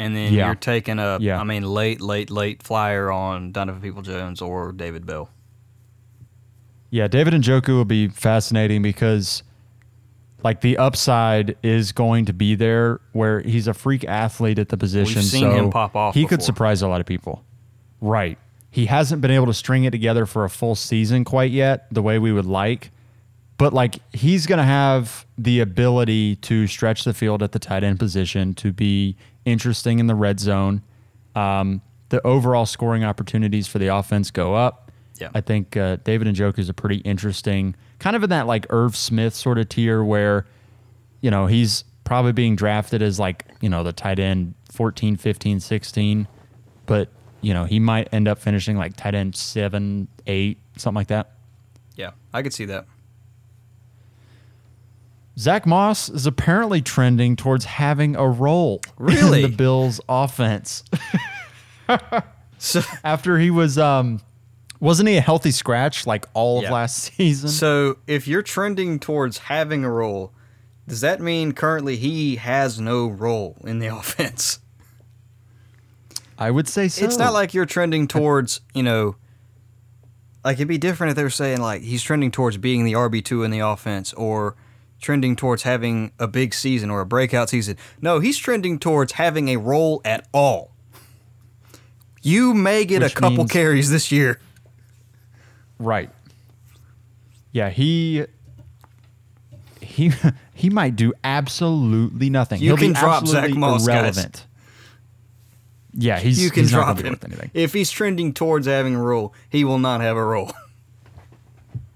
[0.00, 0.46] And then Yeah.
[0.46, 1.42] you're taking a, I Yeah.
[1.44, 5.28] mean, late, late, late flyer on Donovan People Jones or David Bell.
[6.90, 9.42] Yeah, David Njoku will be fascinating because
[10.42, 14.76] like the upside is going to be there where he's a freak athlete at the
[14.76, 15.22] position.
[15.22, 17.44] seen so him pop off He could surprise a lot of people.
[18.00, 18.38] Right.
[18.70, 22.02] He hasn't been able to string it together for a full season quite yet, the
[22.02, 22.90] way we would like.
[23.58, 27.84] But like he's going to have the ability to stretch the field at the tight
[27.84, 30.82] end position to be interesting in the red zone.
[31.34, 34.90] Um, the overall scoring opportunities for the offense go up.
[35.18, 35.28] Yeah.
[35.34, 38.96] I think uh, David Njoku is a pretty interesting, kind of in that like Irv
[38.96, 40.46] Smith sort of tier where,
[41.20, 45.60] you know, he's probably being drafted as like, you know, the tight end 14, 15,
[45.60, 46.28] 16.
[46.86, 47.08] But,
[47.42, 51.32] you know, he might end up finishing like tight end 7, 8, something like that.
[51.96, 52.86] Yeah, I could see that.
[55.40, 59.42] Zach Moss is apparently trending towards having a role Really?
[59.42, 60.84] in the Bills offense.
[62.58, 64.20] So, After he was um
[64.80, 67.48] wasn't he a healthy scratch like all of last season?
[67.48, 70.32] so if you're trending towards having a role,
[70.86, 74.58] does that mean currently he has no role in the offense?
[76.38, 77.02] I would say so.
[77.04, 79.16] It's not like you're trending towards, you know,
[80.44, 83.24] like it'd be different if they were saying like he's trending towards being the RB
[83.24, 84.54] two in the offense or
[85.00, 87.76] trending towards having a big season or a breakout season.
[88.00, 90.70] No, he's trending towards having a role at all.
[92.22, 94.40] You may get Which a couple means- carries this year.
[95.78, 96.10] Right.
[97.52, 98.26] Yeah, he
[99.80, 100.12] he
[100.54, 102.60] he might do absolutely nothing.
[102.60, 103.96] You He'll can be drop Zach Moss, guys.
[104.18, 104.46] irrelevant.
[105.94, 107.08] Yeah, he's You can he's drop him.
[107.08, 107.50] worth anything.
[107.54, 110.52] If he's trending towards having a role, he will not have a role.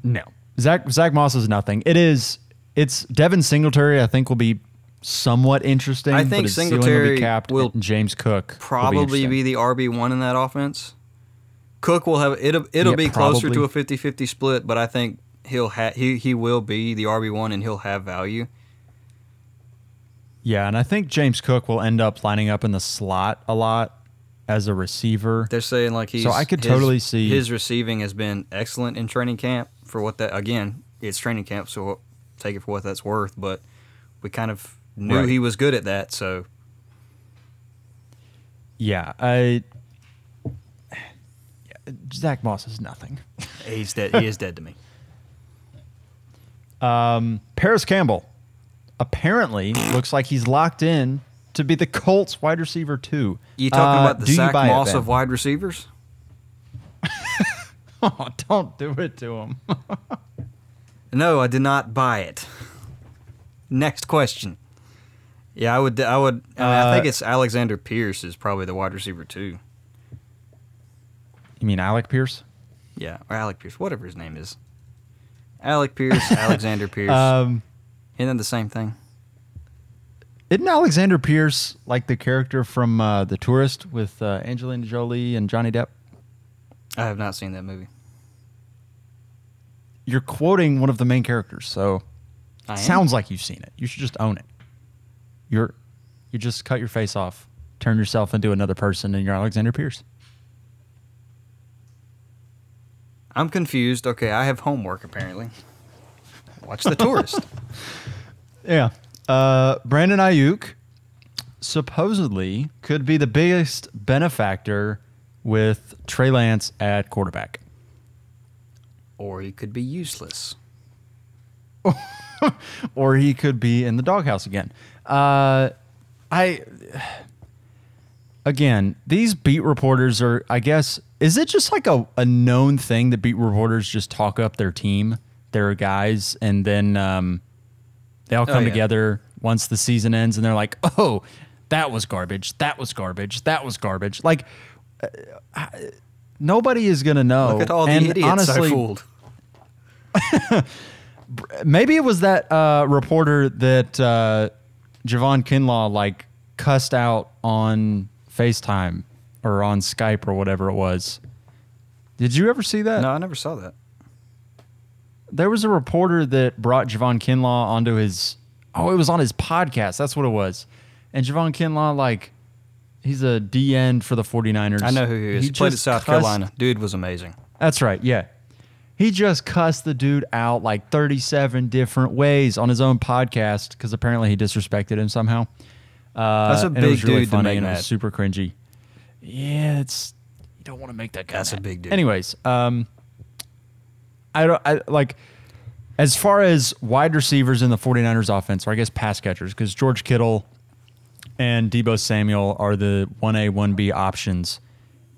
[0.03, 0.23] No,
[0.59, 1.83] Zach Zach Moss is nothing.
[1.87, 2.39] It is.
[2.77, 4.01] It's Devin Singletary.
[4.03, 4.61] I think will be
[5.03, 6.15] somewhat interesting.
[6.15, 7.51] I think ceiling will Singletary be capped.
[7.53, 9.31] will James Cook Probably interesting.
[9.31, 10.95] be the RB one in that offense.
[11.81, 13.69] Cook will have it'll it'll Yeah, be closer probably.
[13.69, 17.31] to a 50-50 split, but I think he'll ha- he he will be the RB
[17.33, 18.47] one and he'll have value.
[20.43, 23.55] Yeah, and I think James Cook will end up lining up in the slot a
[23.55, 23.99] lot
[24.47, 25.47] as a receiver.
[25.51, 28.97] They're saying like he's So I could his- totally see- his receiving has been excellent
[28.97, 32.01] in training camp for what that again it's training camp so
[32.45, 33.61] take it for what that's worth, but
[34.23, 35.29] we kind of knew Right.
[35.29, 36.45] he was good at that, so
[38.79, 39.63] Yeah, I.
[42.15, 43.19] Zach Moss is nothing.
[43.67, 44.15] he's dead.
[44.17, 44.75] he is dead to me.
[46.81, 48.29] Um, Parris Campbell
[49.01, 51.23] apparently looks like he's locked in
[51.55, 53.39] to be the Colts wide receiver too.
[53.57, 55.87] You talking Uh, about the Zach Moss of wide receivers?
[58.03, 59.61] Oh, don't do it to him.
[61.15, 62.47] No, I did not buy it.
[63.71, 64.57] Next question.
[65.55, 66.01] Yeah, I would.
[66.01, 66.43] I would.
[66.57, 69.59] I, mean, I think Uh, it's Alexander Pierce is probably the wide receiver too.
[71.61, 72.43] you mean Alec Pierce?
[72.97, 74.57] Yeah, or Alec Pierce, whatever his name is.
[75.63, 77.63] Alec Pierce, Alexander Pierce, Um,
[78.19, 78.95] isn't that the same thing?
[80.51, 85.49] isn't Alexander Pierce like the character from uh, The Tourist with uh, Angelina Jolie and
[85.49, 85.87] Johnny Depp?
[86.97, 87.89] I have not seen that movie.
[90.07, 92.03] You're quoting one of the main characters, so
[92.69, 92.79] I am?
[92.79, 93.73] sounds like you've seen it.
[93.79, 94.45] You should just own it.
[95.49, 95.75] You're
[96.31, 97.49] you just cut your face off,
[97.81, 100.03] turn yourself into another person, and you're Alexander Pierce.
[103.37, 104.07] I'm confused.
[104.07, 105.51] Okay, I have homework apparently.
[106.65, 107.39] Watch the tourist.
[108.67, 108.93] Yeah.
[109.29, 110.73] Uh, Brandon Aiyuk
[111.61, 115.01] supposedly could be the biggest benefactor
[115.43, 117.61] with Trey Lance at quarterback.
[119.19, 120.55] Or he could be useless.
[122.95, 124.73] or he could be in the doghouse again.
[125.07, 125.71] Uh,
[126.31, 126.63] I
[128.45, 130.45] again, these beat reporters are.
[130.49, 134.39] I guess is it just like a, a known thing that beat reporters just talk
[134.39, 135.19] up their team,
[135.53, 137.43] their guys, and then um,
[138.27, 138.71] they all come yeah.
[138.71, 141.23] together once the season ends, and they're like, "Oh,
[141.69, 142.57] that was garbage.
[142.59, 143.45] That was garbage.
[143.45, 144.45] That was garbage." Like.
[145.03, 145.09] uh,
[145.55, 145.91] I-
[146.41, 147.53] Nobody is gonna know.
[147.53, 149.05] Look at all the and idiots honestly, I fooled.
[151.65, 154.51] maybe it was that uh, reporter that uh,
[155.07, 159.05] Javon Kinlaw like cussed out on FaceTime
[159.43, 161.21] or on Skype or whatever it was.
[162.17, 163.03] Did you ever see that?
[163.03, 163.75] No, I never saw that.
[165.33, 168.37] There was a reporter that brought Javon Kinlaw onto his.
[168.75, 169.99] Oh, it was on his podcast.
[169.99, 170.67] That's what it was.
[171.13, 172.33] And Javon Kinlaw, like,
[173.05, 174.83] he's a D end for the 49ers.
[174.83, 175.45] I know who he is.
[175.45, 176.51] He, played at South cussed- Carolina.
[176.59, 177.35] Dude was amazing.
[177.61, 178.03] That's right.
[178.03, 178.27] Yeah.
[178.97, 183.93] He just cussed the dude out like 37 different ways on his own podcast because
[183.93, 185.47] apparently he disrespected him somehow.
[186.15, 187.87] Uh, That's a and it big was really dude to funny make and it was
[187.87, 188.53] super cringy.
[189.21, 190.15] Yeah, it's
[190.59, 191.39] you don't want to make that guy.
[191.39, 191.93] That's a big dude.
[191.93, 192.87] Anyways, um,
[194.35, 195.17] I don't I like
[195.99, 199.75] as far as wide receivers in the 49ers offense, or I guess pass catchers, because
[199.75, 200.47] George Kittle
[201.39, 204.61] and Deebo Samuel are the 1A, 1B options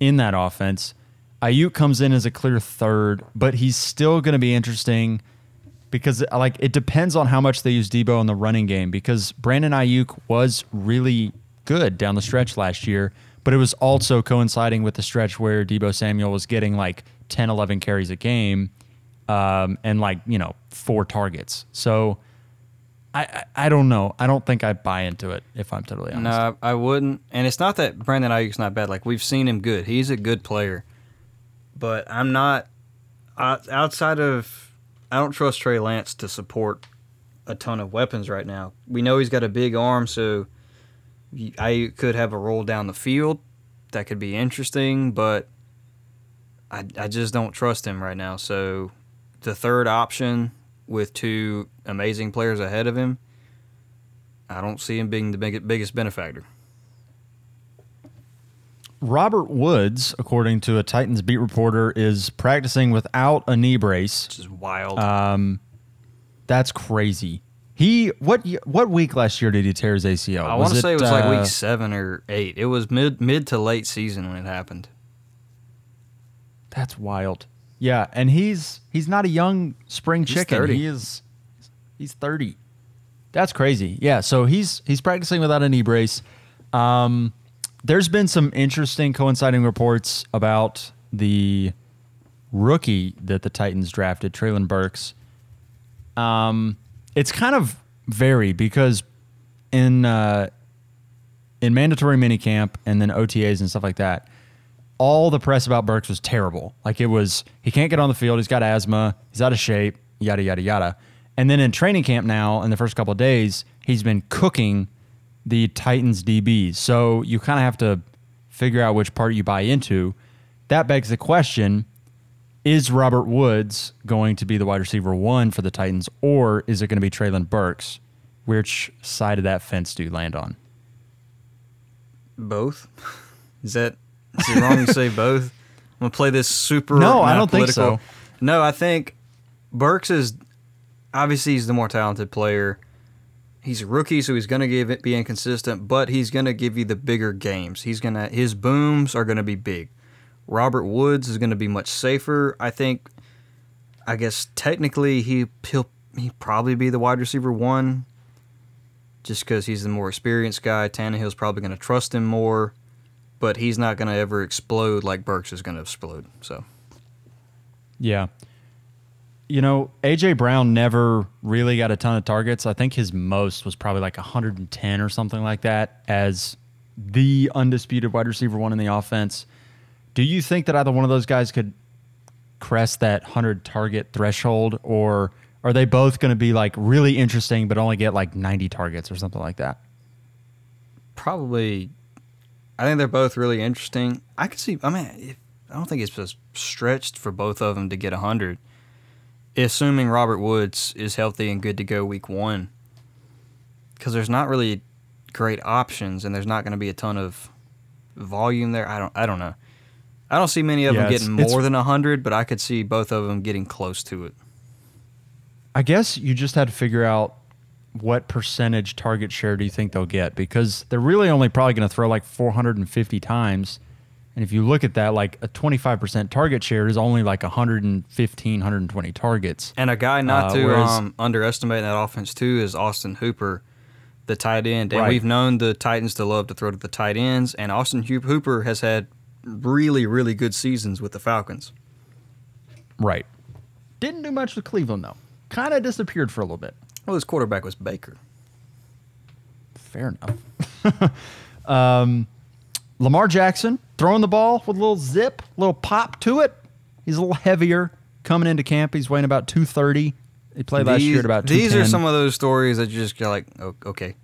[0.01, 0.95] in that offense.
[1.43, 5.21] Aiyuk comes in as a clear third, but he's still going to be interesting
[5.91, 9.33] because like it depends on how much they use Deebo in the running game because
[9.33, 11.33] Brandon Aiyuk was really
[11.65, 13.13] good down the stretch last year,
[13.45, 17.51] but it was also coinciding with the stretch where Deebo Samuel was getting like 10,
[17.51, 18.71] 11 carries a game
[19.29, 21.67] um, and like, you know, four targets.
[21.73, 22.19] So
[23.17, 24.15] I, I, don't know.
[24.19, 26.39] I don't think I buy into it if I'm totally honest.
[26.39, 27.23] No, I wouldn't.
[27.31, 28.91] And it's not that Brandon Aiyuk's not bad.
[28.91, 29.87] Like we've seen him good.
[29.87, 30.85] He's a good player.
[31.79, 32.67] But I'm not
[33.39, 34.73] out- outside of.
[35.11, 36.87] I don't trust Trey Lance to support
[37.47, 38.73] a ton of weapons right now.
[38.89, 40.47] We know he's got a big arm, so
[41.59, 43.39] I could have a roll down the field.
[43.93, 45.49] That could be interesting, but
[46.71, 48.37] I I just don't trust him right now.
[48.37, 48.91] So
[49.41, 50.51] the third option
[50.87, 53.19] with two amazing players ahead of him,
[54.49, 56.45] I don't see him being the big, biggest benefactor.
[59.01, 64.27] Robert Woods, according to a Titans beat reporter, is practicing without a knee brace.
[64.29, 64.99] which is wild.
[64.99, 65.61] Um,
[66.47, 67.43] that's crazy.
[67.75, 70.45] He what what week last year did he tear his ACL?
[70.45, 72.57] I want to say it was uh, like week seven or eight.
[72.57, 74.89] It was mid mid to late season when it happened.
[76.71, 77.45] That's wild.
[77.79, 80.59] Yeah, and he's he's not a young spring He's chicken.
[80.59, 80.77] 30.
[80.77, 81.23] He is
[81.99, 82.57] he's 30.
[83.33, 83.99] That's crazy.
[84.01, 86.23] Yeah, so he's he's practicing without a knee brace.
[86.73, 87.33] Um,
[87.85, 91.73] there's been some interesting coinciding reports about the
[92.53, 95.15] rookie that the Titans drafted, Treylon Burks.
[96.17, 96.77] Um,
[97.15, 97.77] it's kind of
[98.09, 99.03] varied because
[99.71, 100.49] in uh,
[101.61, 104.29] in mandatory minicamp and then OTAs and stuff like that,
[104.99, 106.75] all the press about Burks was terrible.
[106.85, 108.39] Like it was, he can't get on the field.
[108.39, 109.17] He's got asthma.
[109.31, 109.99] He's out of shape.
[110.21, 110.97] Yada yada yada.
[111.37, 114.89] And then in training camp now, in the first couple of days, he's been cooking
[115.45, 116.77] the Titans DBs.
[116.77, 118.01] So you kind of have to
[118.49, 120.15] figure out which part you buy into.
[120.69, 121.85] That begs the question:
[122.65, 126.81] Is Robert Woods going to be the wide receiver one for the Titans, or is
[126.81, 128.01] it going to be Treylon Burks?
[128.47, 130.57] Which side of that fence do you land on?
[132.39, 132.89] Both.
[133.65, 133.97] Is that
[134.39, 135.45] is it wrong to say both?
[135.45, 135.51] I'm
[136.07, 136.99] gonna play this super.
[136.99, 138.01] No, I don't think political- so.
[138.41, 139.17] No, I think
[139.73, 140.35] Burks is
[141.15, 142.79] obviously he's the more talented player.
[143.63, 146.85] He's a rookie, so he's gonna give it be inconsistent, but he's gonna give you
[146.85, 147.83] the bigger games.
[147.83, 149.89] He's gonna his booms are gonna be big.
[150.47, 152.57] Robert Woods is gonna be much safer.
[152.61, 153.09] I think.
[154.09, 158.05] I guess technically he he'll he probably be the wide receiver one,
[159.25, 160.89] just because he's the more experienced guy.
[160.89, 162.73] Tannehill's probably going to trust him more,
[163.39, 166.27] but he's not going to ever explode like Burks is going to explode.
[166.41, 166.65] So
[167.99, 168.29] Yeah.
[169.49, 172.67] You know, AJ Brown never really got a ton of targets.
[172.67, 176.57] I think his most was probably like 110 or something like that as
[176.97, 179.47] the undisputed wide receiver one in the offense.
[180.15, 181.73] Do you think that either one of those guys could
[182.59, 185.31] crest that 100 target threshold or
[185.63, 189.11] are they both going to be like really interesting but only get like 90 targets
[189.13, 189.79] or something like that?
[191.17, 191.91] probably,
[192.79, 194.21] I think they're both really interesting.
[194.37, 194.79] I could see.
[194.83, 195.37] I mean, if,
[195.71, 198.59] I don't think it's just stretched for both of them to get hundred.
[199.57, 202.71] assuming Robert Woods is healthy and good to go week one,
[203.95, 204.83] because there's not really
[205.33, 207.51] great options, and there's not going to be a ton of
[208.15, 208.89] volume there.
[208.89, 209.13] I don't.
[209.15, 209.55] I don't know.
[210.31, 212.83] I don't see many of Yeah, them getting more than hundred, but I could see
[212.83, 214.35] both of them getting close to it.
[215.75, 217.37] I guess you just had to figure out
[218.03, 221.89] what percentage target share do you think they'll get because they're really only probably going
[221.89, 223.81] to throw like 450 times.
[224.35, 228.61] And if you look at that, like a 25% target share is only like 115,
[228.61, 229.73] 120 targets.
[229.77, 233.63] And a guy not Uh, to whereas- um, underestimate that offense too is Austin Hooper,
[234.27, 234.93] the tight end.
[234.93, 235.09] And Right.
[235.09, 238.63] we've known the Titans to love to throw to the tight ends, and Austin Hooper
[238.65, 239.07] has had
[239.45, 241.73] really, really good seasons with the Falcons.
[242.99, 243.25] Right.
[244.01, 245.17] Didn't do much with Cleveland, though.
[245.49, 246.75] Kind of disappeared for a little bit.
[247.07, 248.17] Well, his quarterback was Baker.
[249.75, 251.13] Fair enough.
[251.67, 252.27] um,
[252.99, 256.55] Lamar Jackson throwing the ball with a little zip, a little pop to it.
[257.05, 257.93] He's a little heavier
[258.25, 258.95] coming into camp.
[258.95, 260.15] He's weighing about 230.
[260.57, 263.19] He played last year at about these are some of those stories that you just
[263.19, 264.15] go like, oh, okay.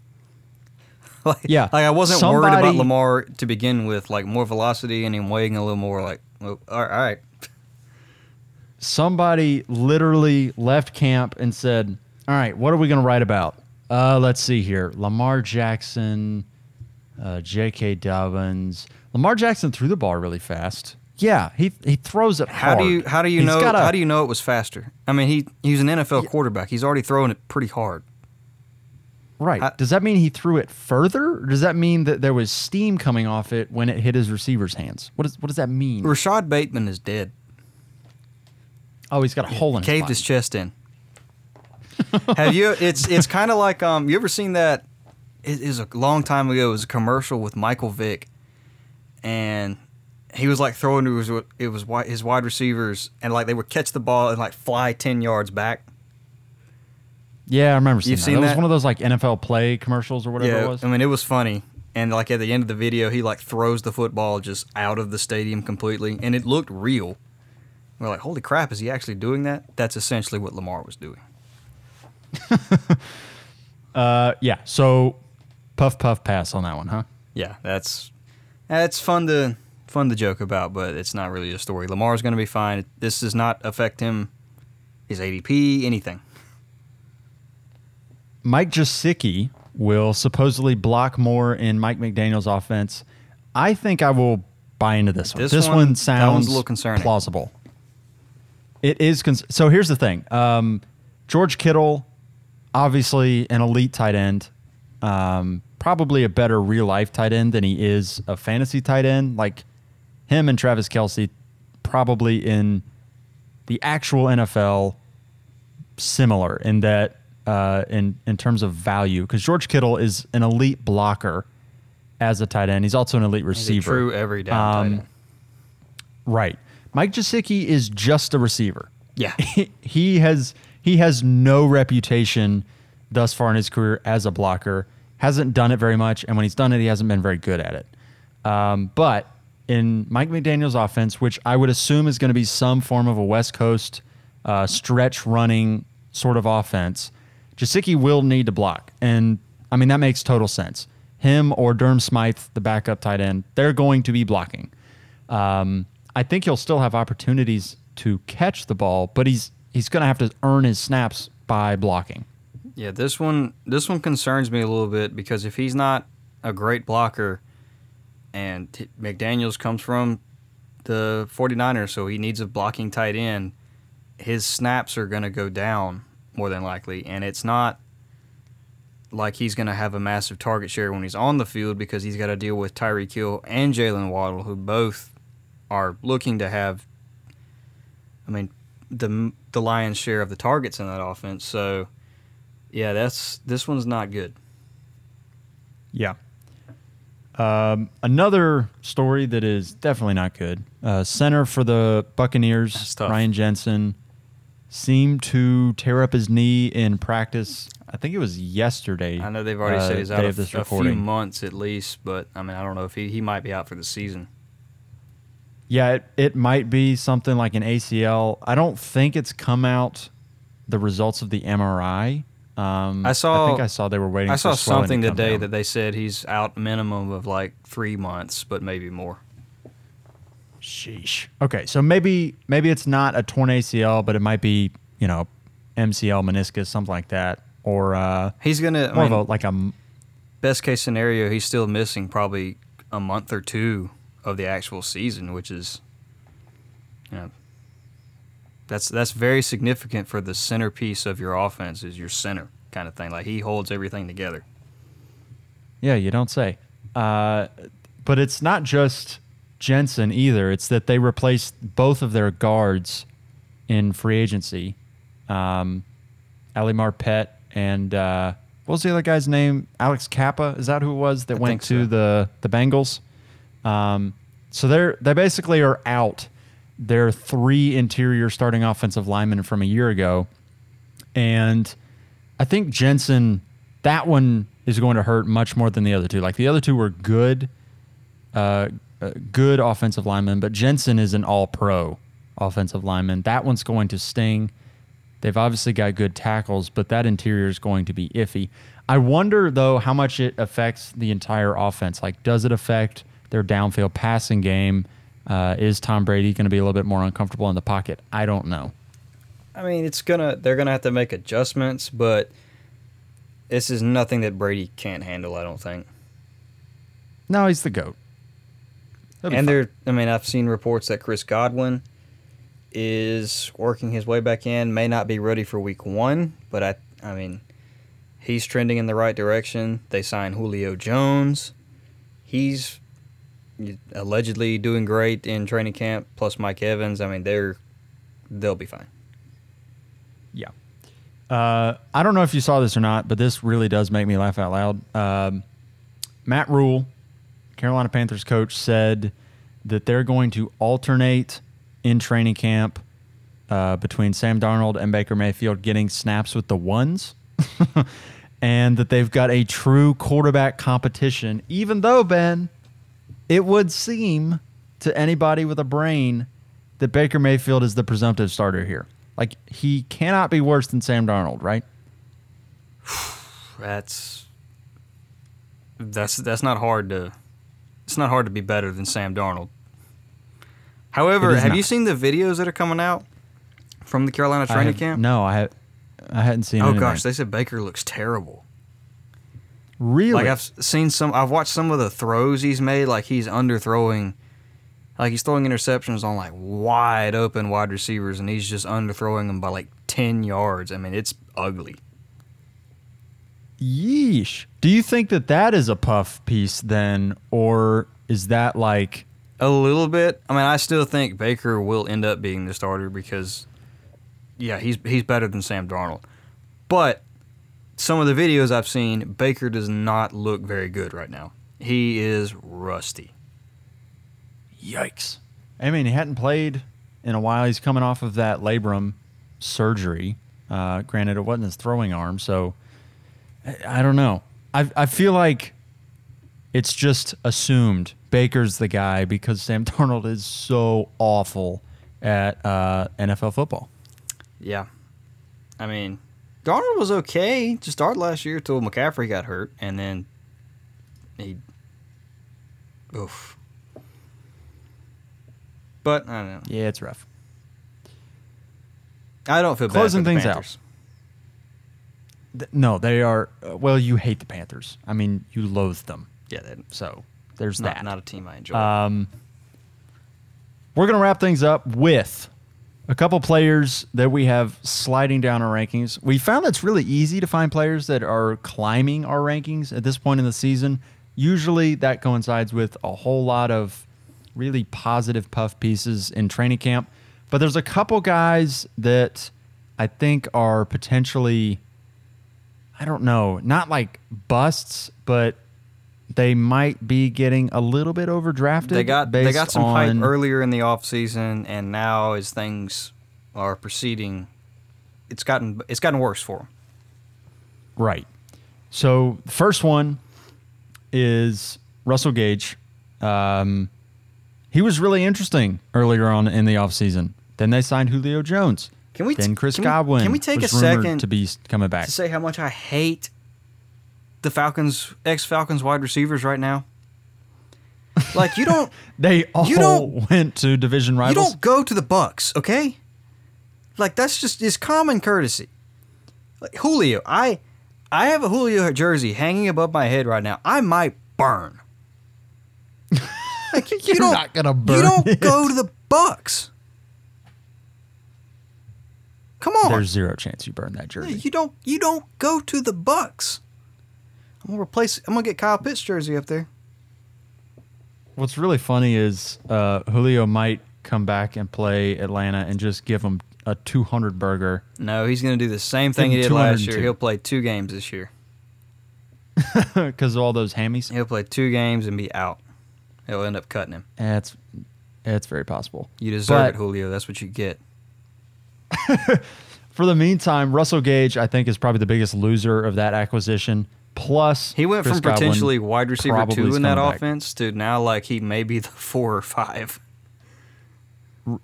[1.25, 5.15] like, Yeah, like I wasn't worried about Lamar to begin with, like more velocity and
[5.15, 6.03] him weighing a little more.
[6.03, 7.19] Like, oh, all right.
[8.79, 13.59] somebody literally left camp and said, "All right, what are we going to write about?
[13.91, 16.45] Uh, let's see here: Lamar Jackson,
[17.23, 17.97] uh, J.K.
[17.97, 18.87] Dobbins.
[19.13, 20.97] Lamar Jackson threw the ball really fast.
[21.19, 23.99] Yeah, he he throws it How do you how do you He's know how do
[23.99, 24.93] you know it was faster?
[25.07, 26.71] I mean, he he's an NFL quarterback.
[26.71, 28.03] He's already throwing it pretty hard.
[29.39, 29.63] right?
[29.63, 32.51] I- does that mean he threw it further, or does that mean that there was
[32.51, 35.11] steam coming off it when it hit his receiver's hands?
[35.17, 36.03] What does what does that mean?
[36.03, 37.33] Rashod Bateman is dead.
[39.11, 40.73] Oh, he's got a hole in Caved his chest in.
[42.37, 42.75] Have you?
[42.81, 44.09] It's it's kind of like um.
[44.09, 44.85] You ever seen that?
[45.43, 46.69] It is a long time ago.
[46.69, 48.29] It was a commercial with Michael Vick,
[49.23, 49.77] and
[50.35, 53.69] he was like throwing to his it was his wide receivers, and like they would
[53.69, 55.87] catch the ball and like fly ten yards back.
[57.47, 58.25] Yeah, I remember seeing You've that.
[58.25, 60.85] seen it was one of those like NFL play commercials or whatever yeah, it was.
[60.85, 61.63] I mean it was funny.
[61.95, 64.99] And like at the end of the video, he like throws the football just out
[64.99, 67.19] of the stadium completely, and it looked real.
[67.99, 69.77] We're like, holy crap, is he actually doing that?
[69.77, 71.21] That's essentially what Lamar was doing.
[73.95, 74.57] Uh, yeah.
[74.65, 75.17] So,
[75.77, 77.03] puff puff pass on that one, huh?
[77.35, 78.11] yeah, that's
[78.67, 81.87] that's fun to fun to joke about, but it's not really a story.
[81.87, 82.87] Lamar's going to be fine.
[82.99, 84.31] This does not affect him,
[85.11, 86.21] his ADP, anything.
[88.43, 93.05] Mike Gesicki will supposedly block more in Mike McDaniel's offense.
[93.55, 94.43] I think I will
[94.79, 95.43] buy into this one.
[95.43, 97.03] This This, one- one, sounds a little concerning.
[97.03, 97.53] plausible.
[98.83, 99.23] It is.
[99.23, 100.25] Cons- so here's the thing.
[100.31, 100.81] Um,
[101.29, 102.05] George Kittle,
[102.75, 104.49] obviously an elite tight end,
[105.03, 109.37] um, probably a better real life tight end than he is a fantasy tight end.
[109.37, 109.65] Like
[110.27, 111.29] him and Travis Kelce,
[111.83, 112.83] probably in
[113.67, 114.97] the actual NFL,
[115.97, 120.85] similar in that uh, in in terms of value because George Kittle is an elite
[120.85, 121.45] blocker
[122.21, 122.85] as a tight end.
[122.85, 123.91] He's also an elite receiver.
[123.91, 125.07] true every down Um, tight end.
[126.25, 126.59] Right.
[126.95, 128.91] Mike Gesicki is just a receiver.
[129.17, 129.33] Yeah.
[129.39, 132.65] He, he has he has no reputation
[133.11, 134.87] thus far in his career as a blocker.
[135.19, 137.61] Hasn't done it very much, and when he's done it, he hasn't been very good
[137.61, 137.87] at it.
[138.45, 139.29] Um, but
[139.69, 143.17] in Mike McDaniel's offense, which I would assume is going to be some form of
[143.17, 144.03] a West Coast
[144.45, 147.13] uh, stretch running sort of offense,
[147.57, 149.39] Gesicki will need to block, and
[149.71, 150.89] I mean that makes total sense.
[151.19, 154.73] Him or Durham Smythe, the backup tight end, they're going to be blocking.
[155.29, 160.03] Um, I think he'll still have opportunities to catch the ball, but he's he's going
[160.03, 162.25] to have to earn his snaps by blocking.
[162.75, 166.07] Yeah, this one this one concerns me a little bit because if he's not
[166.43, 167.41] a great blocker
[168.33, 170.21] and McDaniels comes from
[170.85, 173.53] the 49ers so he needs a blocking tight end,
[174.19, 176.05] his snaps are going to go down
[176.35, 177.79] more than likely and it's not
[179.11, 182.03] like he's going to have a massive target share when he's on the field because
[182.03, 185.11] he's got to deal with Tyreek Hill and Jaylen Waddle who both
[185.71, 186.87] are looking to have
[188.27, 188.51] I mean
[188.91, 191.45] the the lion's share of the targets in that offense.
[191.45, 191.89] So
[192.71, 194.35] yeah, that's this one's not good.
[195.93, 196.15] Yeah.
[197.37, 200.65] Um, another story that is definitely not good.
[200.83, 203.95] Uh, center for the Buccaneers, Ryan Jensen,
[204.69, 207.69] seemed to tear up his knee in practice.
[207.89, 209.21] I think it was yesterday.
[209.21, 211.53] I know they've already uh, said he's out of of this a few months at
[211.53, 213.85] least, but I mean I don't know if he he might be out for the
[213.85, 214.29] season.
[215.73, 218.37] Yeah, it, it might be something like an ACL.
[218.43, 220.11] I don't think it's come out
[220.69, 222.25] the results of the MRI.
[222.59, 224.31] Um, I saw- I think I saw they were waiting.
[224.31, 225.41] I for saw something today down.
[225.41, 229.21] that they said he's out minimum of like three months, but maybe more.
[230.61, 231.29] Sheesh.
[231.41, 235.27] Okay, so maybe maybe it's not a torn ACL, but it might be you know,
[235.79, 238.89] MCL, meniscus, something like that, or uh, He's gonna.
[238.89, 239.73] I more mean, of a like a
[240.43, 242.59] best case scenario, he's still missing probably
[242.93, 243.89] a month or two
[244.25, 245.81] of the actual season, which is,
[247.11, 247.31] you know,
[248.69, 252.95] that's that's very significant for the centerpiece of your offense is your center kind of
[252.95, 253.11] thing.
[253.11, 254.45] Like he holds everything together.
[255.81, 256.59] Yeah, you don't say.
[256.95, 257.49] Uh,
[258.05, 259.19] but it's not just
[259.59, 260.51] Jensen either.
[260.51, 263.05] It's that they replaced both of their guards
[263.69, 264.77] in free agency.
[265.29, 265.85] Um,
[266.55, 269.67] Ali Marpet and uh, what was the other guy's name?
[269.81, 270.55] Alex Cappa.
[270.59, 273.01] Is that who it was that I went think to the the Bengals?
[273.65, 274.15] Um,
[274.51, 276.29] so they're they basically are out.
[276.79, 280.27] They're three interior starting offensive linemen from a year ago,
[281.15, 281.73] and
[282.39, 283.41] I think Jensen,
[283.83, 286.21] that one is going to hurt much more than the other two.
[286.21, 287.49] Like the other two were good,
[288.35, 288.69] uh,
[289.01, 291.99] uh, good offensive linemen, but Jensen is an all-pro
[292.39, 293.23] offensive lineman.
[293.23, 294.51] That one's going to sting.
[295.21, 298.49] They've obviously got good tackles, but that interior is going to be iffy.
[298.89, 302.03] I wonder though how much it affects the entire offense.
[302.03, 304.87] Like, does it affect their downfield passing game?
[305.27, 308.01] Uh, is Tom Brady going to be a little bit more uncomfortable in the pocket?
[308.13, 308.73] I don't know.
[309.55, 312.31] I mean, it's gonna they're gonna have to make adjustments, but
[313.49, 315.35] this is nothing that Brady can't handle.
[315.35, 315.87] I don't think.
[317.29, 317.97] No, he's the goat.
[319.23, 321.83] And there, I mean, I've seen reports that Chris Godwin
[322.73, 324.75] is working his way back in.
[324.75, 327.41] May not be ready for Week One, but I, I mean,
[328.19, 329.81] he's trending in the right direction.
[329.91, 331.53] They signed Julio Jones.
[332.25, 332.81] He's
[333.95, 336.07] allegedly doing great in training camp.
[336.17, 337.01] Plus Mike Evans.
[337.01, 337.57] I mean, they're
[338.31, 338.87] they'll be fine.
[340.33, 340.49] Yeah.
[341.31, 344.07] Uh, I don't know if you saw this or not, but this really does make
[344.07, 344.95] me laugh out loud.
[344.95, 345.43] Um,
[346.27, 346.87] Matt Rhule,
[347.57, 349.13] Carolina Panthers coach, said
[349.65, 351.41] that they're going to alternate
[351.83, 352.79] in training camp
[353.51, 357.15] uh, between Sam Darnold and Baker Mayfield getting snaps with the ones,
[358.43, 362.49] and that they've got a true quarterback competition, even though, Ben,
[363.33, 364.41] it would seem
[364.81, 366.27] to anybody with a brain
[366.81, 368.87] that Baker Mayfield is the presumptive starter here.
[369.17, 371.65] Like he cannot be worse than Sam Darnold, right?
[373.59, 374.27] That's
[375.79, 377.13] that's that's not hard to
[377.85, 379.49] it's not hard to be better than Sam Darnold.
[380.91, 381.57] However, have not.
[381.57, 383.05] you seen the videos that are coming out
[383.85, 385.01] from the Carolina training have- camp?
[385.01, 385.53] No, I have.
[386.11, 386.61] I hadn't seen.
[386.61, 386.81] Oh anything.
[386.81, 388.45] gosh, they said Baker looks terrible.
[389.83, 390.25] Really?
[390.25, 394.15] Like I've seen some I've watched some of the throws he's made like he's underthrowing
[394.99, 399.41] like he's throwing interceptions on like wide open wide receivers and he's just underthrowing them
[399.41, 400.71] by like 10 yards.
[400.71, 401.77] I mean, it's ugly.
[403.61, 404.47] Yeesh.
[404.61, 409.07] Do you think that that is a puff piece then, or is that like?
[409.39, 410.23] A little bit.
[410.29, 413.47] I mean, I still think Baker will end up being the starter because,
[414.39, 416.03] yeah, he's he's better than Sam Darnold.
[416.69, 417.03] But
[417.83, 421.33] some of the videos I've seen, Baker does not look very good right now.
[421.59, 423.11] He is rusty.
[424.63, 425.17] Yikes!
[425.59, 426.63] I mean, he hadn't played
[427.03, 427.45] in a while.
[427.45, 428.93] He's coming off of that labrum
[429.41, 430.17] surgery.
[430.49, 432.55] Uh, granted, it wasn't his throwing arm, so
[433.45, 434.23] I, I don't know.
[434.55, 435.53] I I feel like
[436.53, 441.63] it's just assumed Baker's the guy because Sam Darnold is so awful
[442.01, 443.69] at uh, NFL football.
[444.39, 444.67] Yeah,
[445.59, 445.99] I mean,
[446.45, 450.07] Darnold was okay to start last year till McCaffrey got hurt, and then
[451.17, 451.37] he,
[452.97, 453.37] oof.
[455.85, 456.41] But I don't know.
[456.47, 457.07] Yeah, it's rough.
[459.29, 460.35] I don't feel bad Closing things out.
[460.35, 460.59] Panthers.
[462.39, 463.29] Th- No, they are.
[463.49, 464.79] Uh, well, you hate the Panthers.
[464.87, 466.09] I mean, you loathe them.
[466.29, 467.05] Yeah, that, So
[467.37, 467.85] there's not that.
[467.85, 468.57] not a team I enjoy.
[468.57, 469.07] Um,
[470.75, 472.29] we're going to wrap things up with
[472.89, 476.03] a couple players that we have sliding down our rankings.
[476.03, 479.99] We found that's really easy to find players that are climbing our rankings at this
[479.99, 480.81] point in the season.
[481.15, 483.87] Usually that coincides with a whole lot of
[484.35, 486.91] really positive puff pieces in training camp.
[487.31, 489.31] But there's a couple guys that
[489.79, 491.61] I think are potentially,
[492.79, 495.37] I don't know, not like busts, but
[496.15, 498.69] they might be getting a little bit overdrafted.
[498.69, 502.93] they got they got some hype earlier in the offseason, and now as things
[503.35, 504.27] are proceeding,
[505.11, 506.49] it's gotten it's gotten worse for them.
[507.77, 508.07] Right.
[508.71, 509.99] So the first one
[510.93, 512.57] is Russell Gage.
[513.01, 513.69] Um,
[514.51, 517.11] he was really interesting earlier on in the offseason.
[517.39, 518.71] Then they signed Julio Jones.
[518.95, 520.03] Can we Then Chris can we- Godwin.
[520.03, 521.87] can we take a second to be coming back?
[521.87, 523.09] to say how much I hate
[524.23, 526.65] the Falcons ex Falcons wide receivers right now?
[528.15, 531.17] Like you don't They all You don't- went to division rivals.
[531.17, 532.77] you don't go to the Bucs, okay?
[533.79, 535.49] Like that's just is common courtesy.
[536.41, 537.39] Like Julio, I
[537.91, 540.41] I have a Julio jersey hanging above my head right now.
[540.45, 541.61] I might burn.
[543.53, 545.21] Like, you You're don't, not gonna burn You don't it.
[545.21, 546.49] go to the Bucs.
[549.41, 549.71] Come on.
[549.73, 551.15] There's zero chance you burn that jersey.
[551.15, 553.41] You don't you don't go to the Bucs.
[554.45, 556.49] I'm gonna replace I'm gonna get Kyle Pitts jersey up there.
[558.15, 563.03] What's really funny is uh, Julio might come back and play Atlanta and just give
[563.03, 566.81] them a 200 burger No, he's gonna do the same thing he did last year.
[566.81, 568.11] He'll play two games this year.
[569.75, 570.93] because of all those hammies.
[570.93, 572.39] He'll play two games and be out.
[573.07, 573.85] He'll end up cutting him.
[573.97, 574.37] That's
[575.05, 575.91] it's very possible.
[576.01, 576.91] You deserve But- it, Julio.
[576.91, 577.59] That's what you get.
[579.71, 583.67] For the meantime, Russell Gage, I think, is probably the biggest loser of that acquisition.
[583.95, 586.97] Plus, He went Chris from Godwin potentially wide receiver two in that back.
[586.97, 589.81] offense to now like he may be the four or five.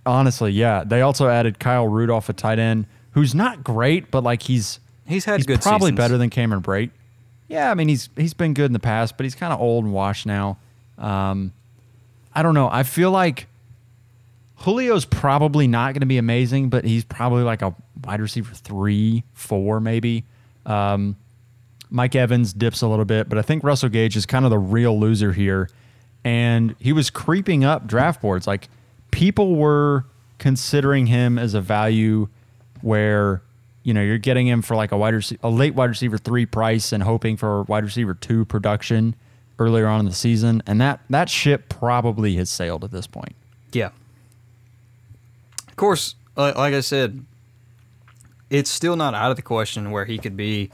[0.04, 0.82] Honestly, yeah.
[0.84, 5.24] They also added Kyle Rudolph, a tight end, who's not great, but like he's He's
[5.24, 5.96] had he's good probably seasons.
[5.98, 6.90] better than Cameron Brate.
[7.48, 9.84] Yeah, I mean he's he's been good in the past, but he's kind of old
[9.84, 10.58] and washed now.
[10.98, 11.52] Um,
[12.34, 12.68] I don't know.
[12.70, 13.46] I feel like
[14.64, 17.74] Julio's probably not going to be amazing, but he's probably like a
[18.04, 20.24] wide receiver three, four, maybe.
[20.66, 21.16] Um,
[21.90, 24.58] Mike Evans dips a little bit, but I think Russell Gage is kind of the
[24.58, 25.68] real loser here.
[26.24, 28.46] And he was creeping up draft boards.
[28.46, 28.68] Like
[29.10, 30.04] people were
[30.38, 32.28] considering him as a value
[32.82, 33.42] where,
[33.82, 36.46] you know, you're getting him for like a wide rece- a late wide receiver three
[36.46, 39.14] price and hoping for wide receiver two production
[39.58, 40.62] earlier on in the season.
[40.66, 43.34] And that that ship probably has sailed at this point.
[43.72, 43.90] Yeah.
[45.68, 47.24] Of course, like I said,
[48.50, 50.70] it's still not out of the question where he could be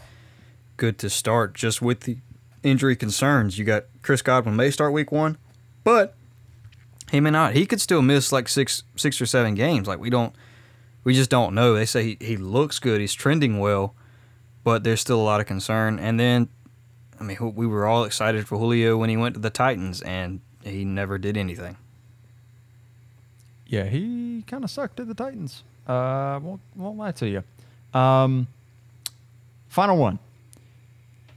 [0.84, 2.18] good to start just with the
[2.62, 3.58] injury concerns.
[3.58, 5.38] You got Chris Godwin may start week one,
[5.82, 6.14] but
[7.10, 7.54] he may not.
[7.54, 9.88] He could still miss like six six or seven games.
[9.88, 10.34] Like we don't
[11.02, 11.72] we just don't know.
[11.72, 13.94] They say he, he looks good, he's trending well,
[14.62, 15.98] but there's still a lot of concern.
[15.98, 16.50] And then
[17.18, 20.40] I mean we were all excited for Julio when he went to the Titans and
[20.64, 21.78] he never did anything.
[23.66, 25.62] Yeah, he kind of sucked at the Titans.
[25.86, 27.42] Uh, won't won't lie to you.
[27.98, 28.48] Um,
[29.68, 30.18] final one.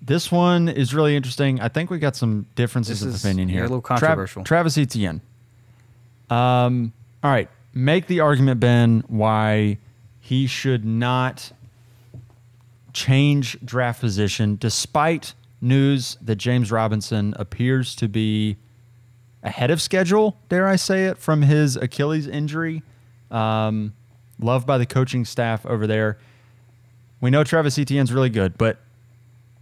[0.07, 1.59] This one is really interesting.
[1.59, 3.63] I think we got some differences This of opinion yeah, here.
[3.63, 4.43] a little controversial.
[4.45, 5.21] Travis Etienne.
[6.29, 9.77] Um, all right, make the argument, Ben, why
[10.21, 11.51] he should not
[12.93, 18.55] change draft position, despite news that James Robinson appears to be
[19.43, 22.81] ahead of schedule, dare I say it, from his Achilles injury.
[23.29, 23.93] Um,
[24.39, 26.17] loved by the coaching staff over there.
[27.19, 28.79] We know Travis Etienne's really good, but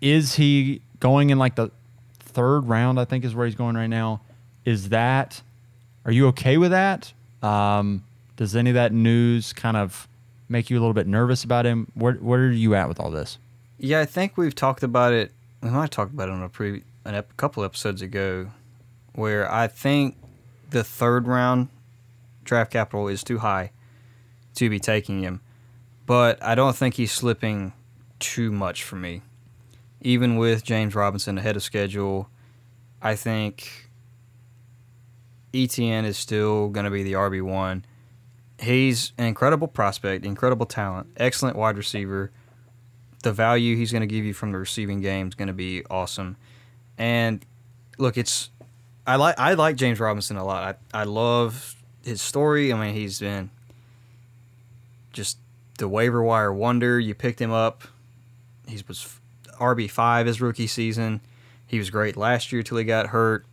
[0.01, 1.71] is he going in like the
[2.19, 2.99] third round?
[2.99, 4.21] I think is where he's going right now.
[4.63, 5.41] Is that?
[6.05, 7.13] Are you okay with that?
[7.41, 8.03] Um,
[8.37, 10.07] does any of that news kind of
[10.49, 11.91] make you a little bit nervous about him?
[11.93, 13.37] Where Where are you at with all this?
[13.77, 15.31] Yeah, I think we've talked about it.
[15.61, 18.47] We might have talked about it on a pre an ep- couple episodes ago,
[19.13, 20.17] where I think
[20.69, 21.69] the third round
[22.43, 23.71] draft capital is too high
[24.55, 25.41] to be taking him,
[26.05, 27.73] but I don't think he's slipping
[28.19, 29.21] too much for me.
[30.05, 32.29] Even with James Robinson ahead of schedule,
[33.01, 33.89] I think
[35.53, 37.83] Etienne is still going to be the RB one.
[38.59, 42.31] He's an incredible prospect, incredible talent, excellent wide receiver
[43.25, 45.83] the value he's going to give you from the receiving game is going to be
[45.89, 46.37] awesome.
[46.97, 47.43] And
[47.97, 48.51] look, it's
[49.05, 50.77] I like I like James Robinson a lot.
[50.93, 52.71] I I love his story.
[52.71, 53.49] I mean, he's been
[55.11, 55.39] just
[55.79, 56.99] the waiver wire wonder.
[56.99, 57.81] You picked him up.
[58.67, 59.19] He was
[59.59, 61.21] RB five his rookie season.
[61.67, 63.45] He was great last year till he got hurt.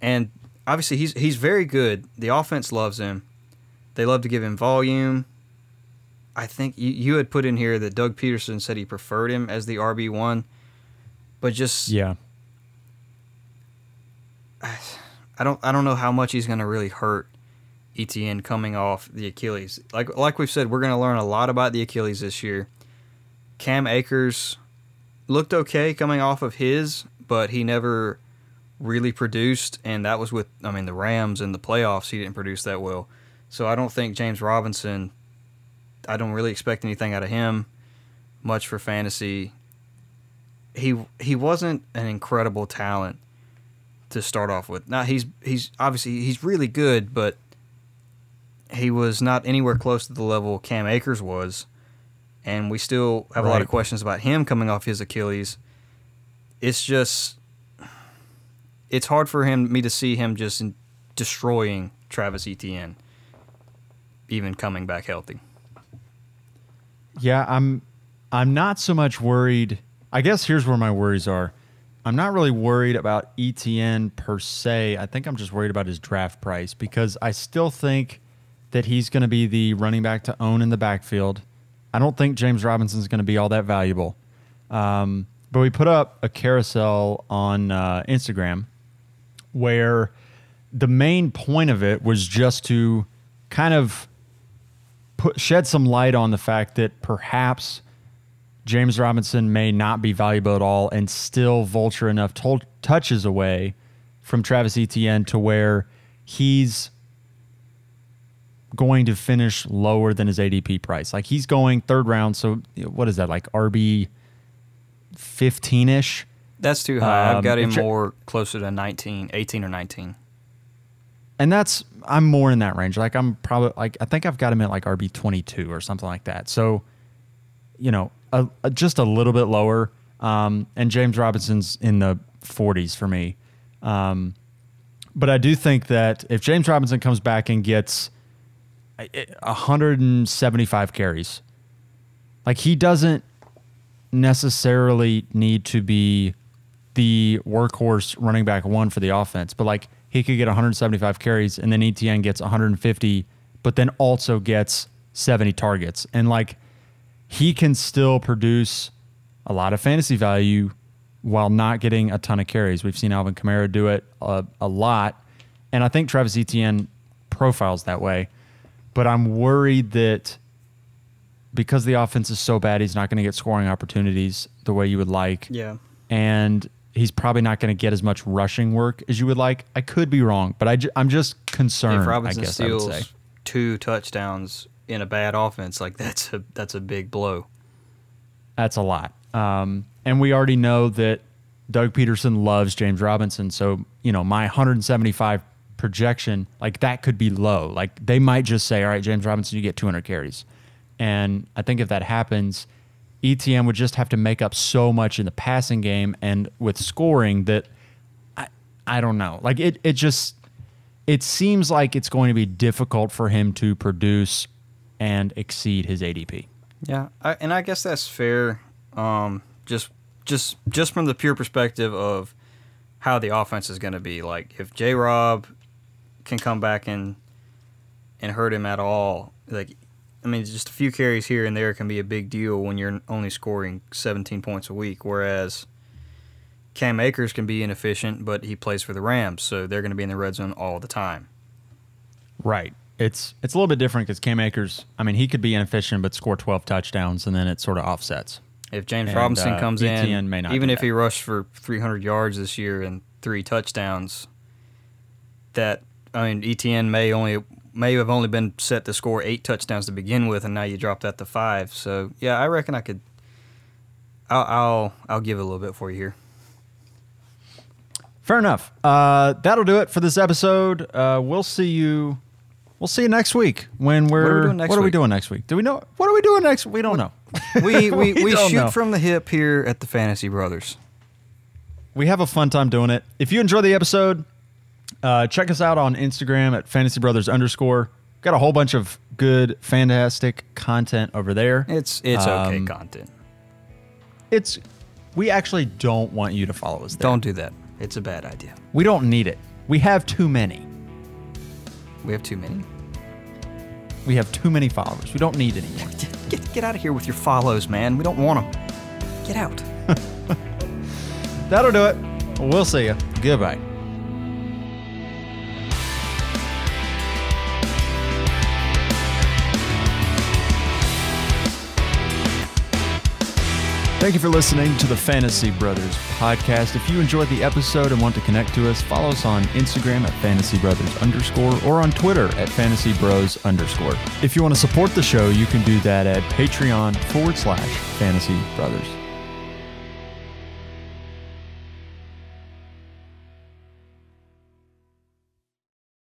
[0.00, 0.30] And
[0.66, 2.06] obviously, he's he's very good.
[2.16, 3.22] The offense loves him.
[3.94, 5.24] They love to give him volume.
[6.34, 9.48] I think you, you had put in here that Doug Pederson said he preferred him
[9.48, 10.44] as the RB one,
[11.40, 12.14] but just Yeah,
[15.38, 17.28] I don't I don't know how much he's going to really hurt
[17.98, 19.80] Etienne coming off the Achilles.
[19.92, 22.68] Like like we've said, we're going to learn a lot about the Achilles this year.
[23.58, 24.58] Cam Akers
[25.28, 28.18] looked okay coming off of his, but he never
[28.78, 32.10] really produced, and that was with I mean the Rams in the playoffs.
[32.10, 33.08] He didn't produce that well,
[33.48, 35.12] so I don't think James Robinson.
[36.08, 37.66] I don't really expect anything out of him,
[38.42, 39.52] much for fantasy.
[40.74, 43.18] He he wasn't an incredible talent
[44.10, 44.88] to start off with.
[44.88, 47.36] Now he's he's obviously he's really good, but
[48.72, 51.66] he was not anywhere close to the level Cam Akers was,
[52.46, 55.58] and we still have a lot of questions about him coming off his Achilles.
[56.60, 57.38] It's just
[58.88, 60.62] it's hard for him me to see him just
[61.16, 62.96] destroying Travis Etienne,
[64.28, 65.40] even coming back healthy.
[67.20, 67.82] Yeah, I'm
[68.30, 69.80] I'm not so much worried.
[70.12, 71.52] I guess here's where my worries are.
[72.04, 74.96] I'm not really worried about Etienne per se.
[74.96, 78.20] I think I'm just worried about his draft price because I still think
[78.70, 81.42] that he's going to be the running back to own in the backfield.
[81.96, 84.18] I don't think James Robinson is going to be all that valuable.
[84.70, 88.66] Um, but we put up a carousel on uh, Instagram
[89.52, 90.12] where
[90.70, 93.06] the main point of it was just to
[93.48, 94.08] kind of
[95.16, 97.80] put shed some light on the fact that perhaps
[98.66, 103.74] James Robinson may not be valuable at all and still vulture enough to- touches away
[104.20, 105.88] from Travis Etienne to where
[106.22, 106.90] he's
[108.76, 111.12] going to finish lower than his ADP price.
[111.12, 112.36] Like he's going third round.
[112.36, 114.08] So what is that like RB
[115.16, 116.26] 15 ish?
[116.60, 117.30] That's too high.
[117.30, 120.14] I've Um, got him more closer to 19, 18 or 19.
[121.38, 122.96] and that's I'm more in that range.
[122.96, 125.80] Like I'm probably like I think I've got him at like RB twenty two or
[125.82, 126.48] something like that.
[126.48, 126.82] So,
[127.78, 129.90] you know, a, a- just a little bit lower.
[130.20, 133.36] Um, and James Robinson's in the forties for me.
[133.82, 134.34] Um,
[135.14, 138.10] but I do think that if James Robinson comes back and gets
[138.98, 141.42] Eh, hundred and seventy five carries,
[142.44, 143.22] like he doesn't
[144.12, 146.34] necessarily need to be
[146.94, 151.58] the workhorse running back one for the offense, but like he could get 175 carries
[151.58, 153.26] and then Etienne gets 150,
[153.62, 156.06] but then also gets 70 targets.
[156.12, 156.56] And like
[157.28, 158.90] he can still produce
[159.46, 160.70] a lot of fantasy value
[161.22, 162.82] while not getting a ton of carries.
[162.82, 165.22] We've seen Alvin Kamara do it a, a lot.
[165.72, 166.88] And I think Travis Etienne
[167.28, 168.28] profiles that way.
[168.96, 170.38] But I'm worried that
[171.52, 174.86] because the offense is so bad, he's not going to get scoring opportunities the way
[174.86, 175.76] you would like Yeah.
[176.08, 179.66] and he's probably not going to get as much rushing work as you would like.
[179.76, 182.00] I could be wrong, but I I'm just concerned.
[182.00, 182.86] if I Robinson guess I would say.
[183.00, 183.12] steals
[183.44, 187.46] two touchdowns in a bad offense, like that's a that's a big blow.
[188.56, 189.12] That's a lot.
[189.34, 191.20] Um, and we already know that
[191.70, 193.50] Doug Pederson loves James Robinson.
[193.50, 195.42] So, you know, my 175
[195.76, 197.68] projection, like that could be low.
[197.68, 200.44] Like they might just say, all right, James Robinson, you get 200 carries.
[200.98, 202.66] And I think if that happens,
[203.22, 206.78] Etienne would just have to make up so much in the passing game and with
[206.78, 207.66] scoring that
[208.36, 208.48] I,
[208.86, 209.40] I don't know.
[209.42, 210.36] Like it, it just,
[211.06, 214.46] it seems like it's going to be difficult for him to produce
[214.98, 216.46] and exceed his ADP.
[216.82, 218.60] Yeah, I, and I guess that's fair.
[218.94, 219.90] Um, just
[220.24, 222.34] just just from the pure perspective of
[222.98, 224.22] how the offense is going to be.
[224.22, 224.94] Like if J.
[224.94, 225.46] Rob
[226.26, 227.16] can come back and
[228.20, 229.76] and hurt him at all, like
[230.24, 232.78] I mean, just a few carries here and there can be a big deal when
[232.78, 235.04] you're only scoring 17 points a week.
[235.04, 235.66] Whereas
[236.74, 239.96] Cam Akers can be inefficient, but he plays for the Rams, so they're going to
[239.96, 241.28] be in the red zone all the time.
[242.42, 242.74] Right.
[242.98, 244.84] It's it's a little bit different because Cam Akers.
[244.98, 247.84] I mean, he could be inefficient but score twelve touchdowns, and then it sort of
[247.84, 248.40] offsets.
[248.72, 250.86] If James And, Robinson uh, comes Etienne in, may not even if that.
[250.86, 254.26] he rushed for 300 yards this year and three touchdowns,
[255.52, 255.82] that
[256.16, 257.44] I mean Etienne may only
[257.74, 260.78] may have only been set to score eight touchdowns to begin with, and now you
[260.78, 261.72] drop that to five.
[261.74, 263.00] So yeah, I reckon I could.
[264.30, 266.14] I'll I'll, I'll give it a little bit for you here.
[268.22, 268.72] Fair enough.
[268.82, 270.82] Uh, that'll do it for this episode.
[270.94, 272.18] Uh, we'll see you.
[272.78, 274.24] We'll see you next week when we're.
[274.24, 274.92] What are we doing next are we week?
[274.92, 275.46] doing next week?
[275.46, 275.82] Do we know?
[275.98, 276.66] What are we doing next?
[276.66, 277.12] We don't know.
[277.62, 278.70] We we, we, don't shoot know.
[278.70, 280.76] from the hip here at the Fantasy Brothers.
[281.94, 283.04] we have a fun time doing it.
[283.18, 284.24] If you enjoy the episode,
[285.06, 287.90] uh, check us out on Instagram at Fantasy Brothers underscore.
[288.22, 291.64] Got a whole bunch of good, fantastic content over there.
[291.68, 293.08] It's it's okay Um, content.
[294.32, 294.58] It's
[295.14, 297.08] we actually don't want you to follow us there.
[297.08, 297.52] Don't do that.
[297.78, 298.54] It's a bad idea.
[298.72, 299.38] We don't need it.
[299.68, 300.66] We have too many.
[302.04, 302.64] We have too many.
[304.06, 305.12] We have too many followers.
[305.12, 305.88] We don't need any more.
[306.28, 307.96] Get get out of here with your follows, man.
[307.96, 308.66] We don't want them.
[309.24, 309.62] Get out.
[311.48, 311.96] That'll do it.
[312.40, 312.96] We'll see you.
[313.22, 313.58] Goodbye.
[324.06, 326.76] Thank you for listening to the Fantasy Brothers podcast.
[326.76, 330.02] If you enjoyed the episode and want to connect to us, follow us on Instagram
[330.02, 333.96] at Fantasy Brothers underscore or on Twitter at Fantasy Bros underscore.
[334.22, 337.68] If you want to support the show, you can do that at Patreon forward slash
[337.98, 338.95] Fantasy Brothers.